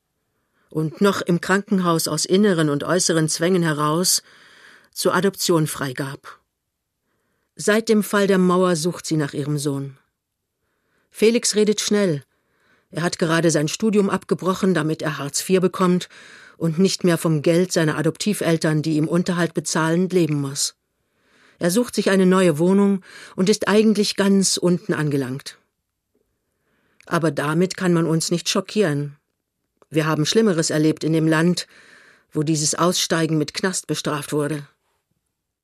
und 0.70 1.02
noch 1.02 1.22
im 1.22 1.42
Krankenhaus 1.42 2.08
aus 2.08 2.24
inneren 2.24 2.70
und 2.70 2.86
äußeren 2.86 3.28
Zwängen 3.28 3.62
heraus 3.62 4.24
zur 4.94 5.14
Adoption 5.14 5.68
freigab. 5.68 6.40
Seit 7.58 7.90
dem 7.90 8.04
Fall 8.04 8.26
der 8.26 8.38
Mauer 8.38 8.78
sucht 8.78 9.06
sie 9.06 9.18
nach 9.18 9.34
ihrem 9.34 9.58
Sohn. 9.58 9.98
Felix 11.10 11.56
redet 11.56 11.82
schnell. 11.82 12.24
Er 12.90 13.04
hat 13.04 13.20
gerade 13.20 13.52
sein 13.52 13.68
Studium 13.68 14.10
abgebrochen, 14.10 14.74
damit 14.74 15.02
er 15.02 15.18
Hartz 15.18 15.48
IV 15.48 15.60
bekommt 15.60 16.08
und 16.56 16.80
nicht 16.80 17.04
mehr 17.04 17.18
vom 17.18 17.42
Geld 17.42 17.74
seiner 17.74 17.98
Adoptiveltern, 17.98 18.82
die 18.82 18.96
ihm 18.96 19.10
Unterhalt 19.10 19.54
bezahlen, 19.54 20.08
leben 20.08 20.40
muss. 20.40 20.76
Er 21.62 21.70
sucht 21.70 21.94
sich 21.94 22.10
eine 22.10 22.26
neue 22.26 22.58
Wohnung 22.58 23.04
und 23.36 23.48
ist 23.48 23.68
eigentlich 23.68 24.16
ganz 24.16 24.58
unten 24.58 24.96
angelangt. 24.96 25.60
Aber 27.06 27.30
damit 27.30 27.78
kann 27.78 27.94
man 27.94 28.08
uns 28.08 28.32
nicht 28.32 28.50
schockieren. 28.50 29.16
Wir 29.92 30.08
haben 30.08 30.26
Schlimmeres 30.26 30.72
erlebt 30.72 31.04
in 31.04 31.14
dem 31.14 31.28
Land, 31.28 31.68
wo 32.32 32.42
dieses 32.42 32.74
Aussteigen 32.74 33.38
mit 33.38 33.54
Knast 33.54 33.86
bestraft 33.86 34.34
wurde. 34.34 34.68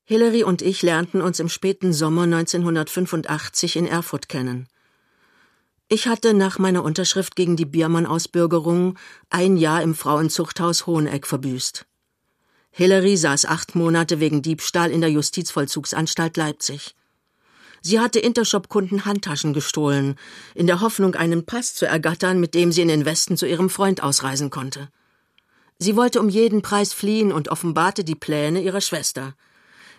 Hillary 0.03 0.43
und 0.43 0.61
ich 0.61 0.83
lernten 0.83 1.19
uns 1.19 1.39
im 1.39 1.49
späten 1.49 1.93
Sommer 1.93 2.25
1985 2.25 3.75
in 3.75 3.87
Erfurt 3.87 4.29
kennen. 4.29 4.67
Ich 5.87 6.07
hatte 6.07 6.35
nach 6.35 6.59
meiner 6.59 6.83
Unterschrift 6.83 7.35
gegen 7.35 7.55
die 7.55 7.65
Biermann-Ausbürgerung 7.65 8.99
ein 9.31 9.57
Jahr 9.57 9.81
im 9.81 9.95
Frauenzuchthaus 9.95 10.85
Hoheneck 10.85 11.25
verbüßt. 11.25 11.87
Hillary 12.77 13.17
saß 13.17 13.45
acht 13.45 13.73
Monate 13.73 14.19
wegen 14.19 14.43
Diebstahl 14.43 14.91
in 14.91 15.01
der 15.01 15.09
Justizvollzugsanstalt 15.09 16.37
Leipzig. 16.37 16.93
Sie 17.81 17.99
hatte 17.99 18.19
Intershop-Kunden 18.19 19.03
Handtaschen 19.03 19.53
gestohlen, 19.53 20.13
in 20.53 20.67
der 20.67 20.79
Hoffnung, 20.79 21.15
einen 21.15 21.43
Pass 21.43 21.73
zu 21.73 21.87
ergattern, 21.87 22.39
mit 22.39 22.53
dem 22.53 22.71
sie 22.71 22.83
in 22.83 22.87
den 22.87 23.03
Westen 23.03 23.35
zu 23.35 23.47
ihrem 23.47 23.71
Freund 23.71 24.03
ausreisen 24.03 24.51
konnte. 24.51 24.89
Sie 25.79 25.95
wollte 25.95 26.19
um 26.19 26.29
jeden 26.29 26.61
Preis 26.61 26.93
fliehen 26.93 27.31
und 27.31 27.49
offenbarte 27.49 28.03
die 28.03 28.13
Pläne 28.13 28.61
ihrer 28.61 28.81
Schwester. 28.81 29.33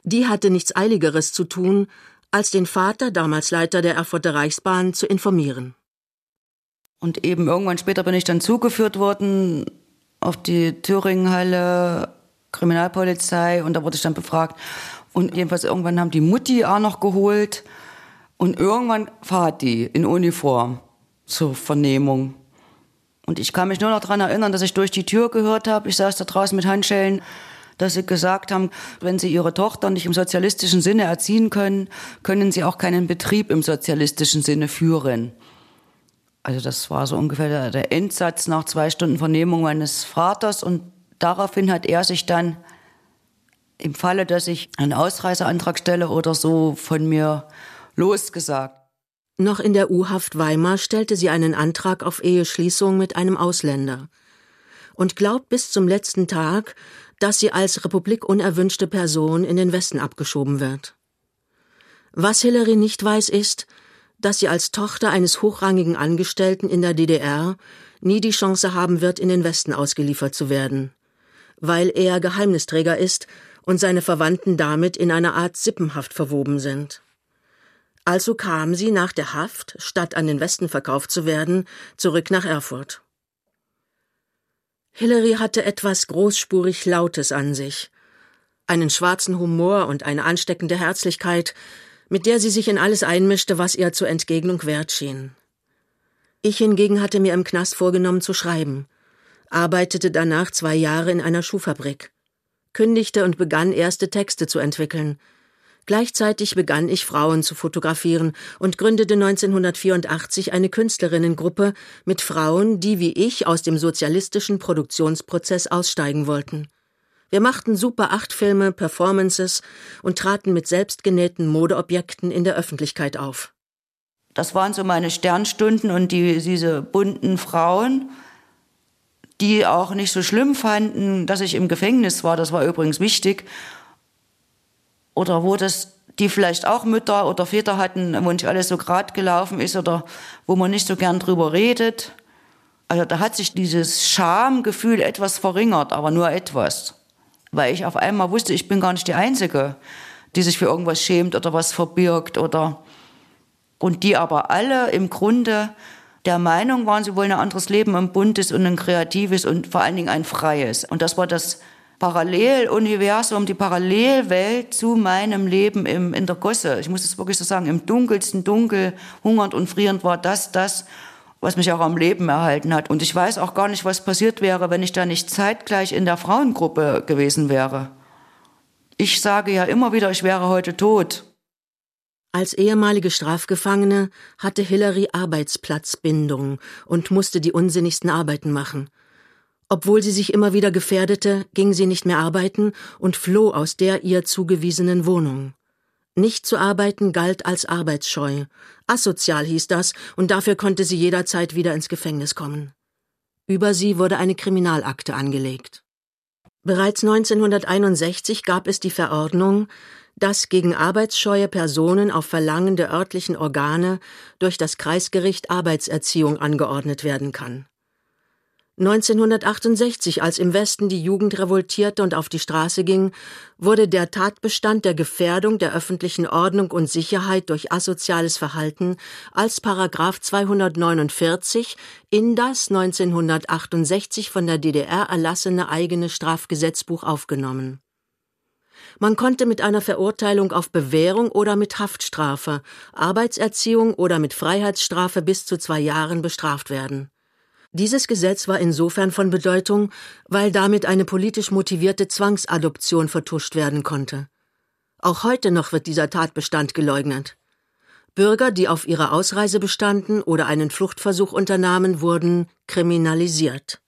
Die 0.04 0.28
hatte 0.28 0.48
nichts 0.48 0.76
Eiligeres 0.76 1.32
zu 1.32 1.42
tun, 1.42 1.88
als 2.30 2.52
den 2.52 2.66
Vater, 2.66 3.10
damals 3.10 3.50
Leiter 3.50 3.82
der 3.82 3.96
Erfurter 3.96 4.36
Reichsbahn, 4.36 4.94
zu 4.94 5.06
informieren. 5.06 5.74
Und 7.00 7.26
eben 7.26 7.48
irgendwann 7.48 7.78
später 7.78 8.04
bin 8.04 8.14
ich 8.14 8.22
dann 8.22 8.40
zugeführt 8.40 9.00
worden 9.00 9.64
auf 10.20 10.40
die 10.40 10.80
Thüringenhalle 10.80 12.17
Kriminalpolizei 12.52 13.62
und 13.62 13.74
da 13.74 13.82
wurde 13.82 13.96
ich 13.96 14.02
dann 14.02 14.14
befragt. 14.14 14.58
Und 15.12 15.34
jedenfalls 15.34 15.64
irgendwann 15.64 15.98
haben 16.00 16.10
die 16.10 16.20
Mutti 16.20 16.64
auch 16.64 16.78
noch 16.78 17.00
geholt 17.00 17.64
und 18.36 18.58
irgendwann 18.58 19.10
fahrt 19.22 19.62
die 19.62 19.84
in 19.84 20.06
Uniform 20.06 20.80
zur 21.26 21.54
Vernehmung. 21.54 22.34
Und 23.26 23.38
ich 23.38 23.52
kann 23.52 23.68
mich 23.68 23.80
nur 23.80 23.90
noch 23.90 24.00
daran 24.00 24.20
erinnern, 24.20 24.52
dass 24.52 24.62
ich 24.62 24.74
durch 24.74 24.90
die 24.90 25.04
Tür 25.04 25.30
gehört 25.30 25.68
habe, 25.68 25.88
ich 25.88 25.96
saß 25.96 26.16
da 26.16 26.24
draußen 26.24 26.56
mit 26.56 26.66
Handschellen, 26.66 27.20
dass 27.76 27.94
sie 27.94 28.04
gesagt 28.04 28.50
haben, 28.50 28.70
wenn 29.00 29.18
sie 29.18 29.28
ihre 29.28 29.54
Tochter 29.54 29.90
nicht 29.90 30.06
im 30.06 30.14
sozialistischen 30.14 30.80
Sinne 30.80 31.04
erziehen 31.04 31.50
können, 31.50 31.88
können 32.22 32.52
sie 32.52 32.64
auch 32.64 32.78
keinen 32.78 33.06
Betrieb 33.06 33.50
im 33.50 33.62
sozialistischen 33.62 34.42
Sinne 34.42 34.68
führen. 34.68 35.32
Also 36.42 36.60
das 36.60 36.90
war 36.90 37.06
so 37.06 37.16
ungefähr 37.16 37.70
der 37.70 37.92
Endsatz 37.92 38.48
nach 38.48 38.64
zwei 38.64 38.90
Stunden 38.90 39.18
Vernehmung 39.18 39.62
meines 39.62 40.04
Vaters 40.04 40.62
und 40.62 40.82
daraufhin 41.18 41.70
hat 41.70 41.86
er 41.86 42.04
sich 42.04 42.26
dann 42.26 42.56
im 43.78 43.94
Falle, 43.94 44.26
dass 44.26 44.48
ich 44.48 44.70
einen 44.76 44.92
Ausreiseantrag 44.92 45.78
stelle 45.78 46.08
oder 46.08 46.34
so, 46.34 46.74
von 46.74 47.08
mir 47.08 47.46
losgesagt. 47.96 48.74
Noch 49.36 49.60
in 49.60 49.72
der 49.72 49.90
U-Haft 49.90 50.36
Weimar 50.36 50.78
stellte 50.78 51.16
sie 51.16 51.30
einen 51.30 51.54
Antrag 51.54 52.02
auf 52.02 52.22
Eheschließung 52.24 52.98
mit 52.98 53.14
einem 53.14 53.36
Ausländer 53.36 54.08
und 54.94 55.14
glaubt 55.14 55.48
bis 55.48 55.70
zum 55.70 55.86
letzten 55.86 56.26
Tag, 56.26 56.74
dass 57.20 57.38
sie 57.38 57.52
als 57.52 57.84
republikunerwünschte 57.84 58.88
Person 58.88 59.44
in 59.44 59.56
den 59.56 59.70
Westen 59.70 60.00
abgeschoben 60.00 60.58
wird. 60.58 60.96
Was 62.12 62.40
Hillary 62.40 62.74
nicht 62.74 63.02
weiß, 63.02 63.28
ist, 63.28 63.68
dass 64.18 64.40
sie 64.40 64.48
als 64.48 64.72
Tochter 64.72 65.10
eines 65.10 65.40
hochrangigen 65.40 65.94
Angestellten 65.94 66.68
in 66.68 66.82
der 66.82 66.94
DDR 66.94 67.56
nie 68.00 68.20
die 68.20 68.30
Chance 68.30 68.74
haben 68.74 69.00
wird, 69.00 69.20
in 69.20 69.28
den 69.28 69.44
Westen 69.44 69.72
ausgeliefert 69.72 70.34
zu 70.34 70.50
werden, 70.50 70.92
weil 71.60 71.90
er 71.94 72.20
Geheimnisträger 72.20 72.98
ist 72.98 73.26
und 73.62 73.78
seine 73.78 74.02
Verwandten 74.02 74.56
damit 74.56 74.96
in 74.96 75.10
einer 75.10 75.34
Art 75.34 75.56
Sippenhaft 75.56 76.14
verwoben 76.14 76.58
sind. 76.58 77.02
Also 78.04 78.34
kam 78.34 78.74
sie 78.74 78.90
nach 78.90 79.12
der 79.12 79.34
Haft, 79.34 79.76
statt 79.78 80.14
an 80.14 80.26
den 80.26 80.40
Westen 80.40 80.68
verkauft 80.68 81.10
zu 81.10 81.26
werden, 81.26 81.66
zurück 81.98 82.30
nach 82.30 82.46
Erfurt. 82.46 83.02
Hillary 84.92 85.34
hatte 85.34 85.64
etwas 85.64 86.06
großspurig 86.06 86.86
Lautes 86.86 87.32
an 87.32 87.54
sich, 87.54 87.90
einen 88.66 88.90
schwarzen 88.90 89.38
Humor 89.38 89.86
und 89.86 90.04
eine 90.04 90.24
ansteckende 90.24 90.76
Herzlichkeit, 90.76 91.54
mit 92.08 92.26
der 92.26 92.40
sie 92.40 92.50
sich 92.50 92.68
in 92.68 92.78
alles 92.78 93.02
einmischte, 93.02 93.58
was 93.58 93.74
ihr 93.74 93.92
zur 93.92 94.08
Entgegnung 94.08 94.64
wert 94.64 94.90
schien. 94.90 95.32
Ich 96.40 96.58
hingegen 96.58 97.02
hatte 97.02 97.20
mir 97.20 97.34
im 97.34 97.44
Knast 97.44 97.74
vorgenommen 97.74 98.20
zu 98.20 98.32
schreiben, 98.32 98.88
arbeitete 99.50 100.10
danach 100.10 100.50
zwei 100.50 100.74
Jahre 100.74 101.10
in 101.10 101.20
einer 101.20 101.42
Schuhfabrik, 101.42 102.12
kündigte 102.72 103.24
und 103.24 103.36
begann 103.36 103.72
erste 103.72 104.10
Texte 104.10 104.46
zu 104.46 104.58
entwickeln. 104.58 105.18
Gleichzeitig 105.86 106.54
begann 106.54 106.90
ich 106.90 107.06
Frauen 107.06 107.42
zu 107.42 107.54
fotografieren 107.54 108.34
und 108.58 108.76
gründete 108.76 109.14
1984 109.14 110.52
eine 110.52 110.68
Künstlerinnengruppe 110.68 111.72
mit 112.04 112.20
Frauen, 112.20 112.78
die 112.78 112.98
wie 112.98 113.14
ich 113.14 113.46
aus 113.46 113.62
dem 113.62 113.78
sozialistischen 113.78 114.58
Produktionsprozess 114.58 115.66
aussteigen 115.66 116.26
wollten. 116.26 116.68
Wir 117.30 117.40
machten 117.40 117.76
Super 117.76 118.12
8 118.12 118.32
Filme, 118.32 118.72
Performances 118.72 119.62
und 120.02 120.18
traten 120.18 120.52
mit 120.52 120.66
selbstgenähten 120.66 121.46
Modeobjekten 121.46 122.30
in 122.30 122.44
der 122.44 122.56
Öffentlichkeit 122.56 123.16
auf. 123.16 123.54
Das 124.34 124.54
waren 124.54 124.74
so 124.74 124.84
meine 124.84 125.10
Sternstunden 125.10 125.90
und 125.90 126.12
die, 126.12 126.38
diese 126.38 126.80
bunten 126.82 127.38
Frauen, 127.38 128.10
die 129.40 129.66
auch 129.66 129.94
nicht 129.94 130.12
so 130.12 130.22
schlimm 130.22 130.54
fanden, 130.54 131.26
dass 131.26 131.40
ich 131.40 131.54
im 131.54 131.68
Gefängnis 131.68 132.24
war. 132.24 132.36
Das 132.36 132.52
war 132.52 132.64
übrigens 132.64 133.00
wichtig. 133.00 133.44
Oder 135.14 135.42
wo 135.42 135.56
das 135.56 135.94
die 136.18 136.28
vielleicht 136.28 136.66
auch 136.66 136.84
Mütter 136.84 137.28
oder 137.28 137.46
Väter 137.46 137.76
hatten, 137.76 138.16
wo 138.24 138.32
nicht 138.32 138.44
alles 138.44 138.66
so 138.66 138.76
grad 138.76 139.14
gelaufen 139.14 139.60
ist 139.60 139.76
oder 139.76 140.04
wo 140.46 140.56
man 140.56 140.72
nicht 140.72 140.88
so 140.88 140.96
gern 140.96 141.20
drüber 141.20 141.52
redet. 141.52 142.10
Also 142.88 143.04
da 143.04 143.20
hat 143.20 143.36
sich 143.36 143.52
dieses 143.52 144.08
Schamgefühl 144.08 145.00
etwas 145.00 145.38
verringert, 145.38 145.92
aber 145.92 146.10
nur 146.10 146.28
etwas 146.28 146.98
weil 147.50 147.72
ich 147.72 147.84
auf 147.86 147.96
einmal 147.96 148.30
wusste, 148.30 148.52
ich 148.52 148.68
bin 148.68 148.80
gar 148.80 148.92
nicht 148.92 149.08
die 149.08 149.14
Einzige, 149.14 149.76
die 150.36 150.42
sich 150.42 150.58
für 150.58 150.66
irgendwas 150.66 151.00
schämt 151.00 151.34
oder 151.34 151.52
was 151.52 151.72
verbirgt 151.72 152.38
oder 152.38 152.82
und 153.78 154.02
die 154.02 154.16
aber 154.16 154.50
alle 154.50 154.90
im 154.90 155.08
Grunde 155.08 155.70
der 156.24 156.38
Meinung 156.38 156.86
waren, 156.86 157.04
sie 157.04 157.16
wollen 157.16 157.32
ein 157.32 157.38
anderes 157.38 157.68
Leben, 157.68 157.94
ein 157.94 158.12
buntes 158.12 158.52
und 158.52 158.66
ein 158.66 158.76
kreatives 158.76 159.44
und 159.44 159.66
vor 159.66 159.82
allen 159.82 159.96
Dingen 159.96 160.08
ein 160.08 160.24
freies. 160.24 160.84
Und 160.84 161.02
das 161.02 161.16
war 161.16 161.26
das 161.26 161.60
Paralleluniversum, 161.98 163.44
die 163.44 163.54
Parallelwelt 163.54 164.72
zu 164.72 164.94
meinem 164.94 165.46
Leben 165.46 165.84
im, 165.84 166.14
in 166.14 166.26
der 166.26 166.36
Gosse. 166.36 166.78
Ich 166.80 166.88
muss 166.88 167.04
es 167.04 167.18
wirklich 167.18 167.38
so 167.38 167.44
sagen, 167.44 167.66
im 167.66 167.86
dunkelsten 167.86 168.44
Dunkel, 168.44 168.94
hungernd 169.24 169.54
und 169.54 169.68
frierend 169.68 170.04
war 170.04 170.16
das, 170.16 170.52
das, 170.52 170.84
was 171.40 171.56
mich 171.56 171.72
auch 171.72 171.80
am 171.80 171.96
Leben 171.96 172.28
erhalten 172.28 172.72
hat. 172.72 172.88
Und 172.90 173.02
ich 173.02 173.14
weiß 173.14 173.38
auch 173.38 173.54
gar 173.54 173.68
nicht, 173.68 173.84
was 173.84 174.04
passiert 174.04 174.40
wäre, 174.40 174.70
wenn 174.70 174.82
ich 174.82 174.92
da 174.92 175.06
nicht 175.06 175.30
zeitgleich 175.30 175.92
in 175.92 176.04
der 176.04 176.16
Frauengruppe 176.16 177.02
gewesen 177.06 177.48
wäre. 177.48 177.90
Ich 178.96 179.20
sage 179.20 179.52
ja 179.52 179.64
immer 179.64 179.92
wieder, 179.92 180.10
ich 180.10 180.22
wäre 180.22 180.48
heute 180.48 180.76
tot. 180.76 181.24
Als 182.38 182.52
ehemalige 182.52 183.10
Strafgefangene 183.10 184.10
hatte 184.38 184.62
Hillary 184.62 185.08
Arbeitsplatzbindung 185.12 186.60
und 186.86 187.10
musste 187.10 187.40
die 187.40 187.50
unsinnigsten 187.50 188.10
Arbeiten 188.10 188.52
machen. 188.52 188.90
Obwohl 189.68 190.04
sie 190.04 190.12
sich 190.12 190.32
immer 190.32 190.52
wieder 190.52 190.70
gefährdete, 190.70 191.46
ging 191.52 191.72
sie 191.72 191.86
nicht 191.86 192.06
mehr 192.06 192.18
arbeiten 192.18 192.74
und 193.00 193.16
floh 193.16 193.50
aus 193.50 193.76
der 193.76 194.04
ihr 194.04 194.24
zugewiesenen 194.24 195.04
Wohnung. 195.04 195.54
Nicht 196.14 196.46
zu 196.46 196.58
arbeiten 196.58 197.10
galt 197.12 197.44
als 197.44 197.64
arbeitsscheu. 197.64 198.44
Asozial 198.86 199.44
hieß 199.44 199.66
das, 199.66 199.92
und 200.14 200.30
dafür 200.30 200.54
konnte 200.54 200.84
sie 200.84 200.96
jederzeit 200.96 201.56
wieder 201.56 201.74
ins 201.74 201.88
Gefängnis 201.88 202.36
kommen. 202.36 202.72
Über 203.48 203.74
sie 203.74 203.98
wurde 203.98 204.16
eine 204.16 204.36
Kriminalakte 204.36 205.14
angelegt. 205.14 205.82
Bereits 206.62 207.02
1961 207.02 208.44
gab 208.44 208.68
es 208.68 208.78
die 208.78 208.90
Verordnung, 208.90 209.66
dass 210.18 210.48
gegen 210.48 210.74
arbeitsscheue 210.74 211.48
Personen 211.48 212.10
auf 212.10 212.26
Verlangen 212.26 212.76
der 212.76 212.92
örtlichen 212.92 213.36
Organe 213.36 214.00
durch 214.38 214.58
das 214.58 214.76
Kreisgericht 214.76 215.50
Arbeitserziehung 215.50 216.38
angeordnet 216.38 217.04
werden 217.04 217.32
kann. 217.32 217.66
1968, 218.78 220.22
als 220.22 220.38
im 220.38 220.52
Westen 220.52 220.88
die 220.88 221.02
Jugend 221.02 221.36
revoltierte 221.38 222.00
und 222.00 222.14
auf 222.14 222.28
die 222.28 222.38
Straße 222.38 222.84
ging, 222.84 223.10
wurde 223.56 223.88
der 223.88 224.12
Tatbestand 224.12 224.84
der 224.84 224.94
Gefährdung 224.94 225.58
der 225.58 225.74
öffentlichen 225.74 226.28
Ordnung 226.28 226.70
und 226.70 226.88
Sicherheit 226.88 227.50
durch 227.50 227.72
asoziales 227.72 228.36
Verhalten 228.36 228.96
als 229.32 229.60
Paragraph 229.60 230.20
249 230.20 231.76
in 232.10 232.36
das 232.36 232.68
1968 232.68 234.30
von 234.30 234.46
der 234.46 234.58
DDR 234.58 235.08
erlassene 235.10 235.70
eigene 235.70 236.08
Strafgesetzbuch 236.08 237.02
aufgenommen. 237.02 237.80
Man 239.00 239.14
konnte 239.14 239.46
mit 239.46 239.60
einer 239.60 239.80
Verurteilung 239.80 240.50
auf 240.52 240.70
Bewährung 240.70 241.30
oder 241.30 241.54
mit 241.54 241.78
Haftstrafe, 241.78 242.62
Arbeitserziehung 242.92 243.94
oder 243.94 244.18
mit 244.18 244.34
Freiheitsstrafe 244.34 245.22
bis 245.22 245.46
zu 245.46 245.56
zwei 245.56 245.78
Jahren 245.78 246.20
bestraft 246.20 246.68
werden. 246.68 247.10
Dieses 247.72 248.08
Gesetz 248.08 248.48
war 248.48 248.58
insofern 248.58 249.12
von 249.12 249.30
Bedeutung, 249.30 249.92
weil 250.26 250.50
damit 250.50 250.84
eine 250.86 251.04
politisch 251.04 251.50
motivierte 251.50 252.08
Zwangsadoption 252.08 253.08
vertuscht 253.08 253.54
werden 253.54 253.84
konnte. 253.84 254.28
Auch 254.98 255.22
heute 255.22 255.52
noch 255.52 255.70
wird 255.70 255.86
dieser 255.86 256.10
Tatbestand 256.10 256.74
geleugnet. 256.74 257.36
Bürger, 258.16 258.50
die 258.50 258.66
auf 258.66 258.88
ihrer 258.88 259.12
Ausreise 259.12 259.60
bestanden 259.60 260.22
oder 260.22 260.46
einen 260.46 260.70
Fluchtversuch 260.70 261.32
unternahmen, 261.32 262.00
wurden 262.00 262.48
kriminalisiert. 262.66 263.80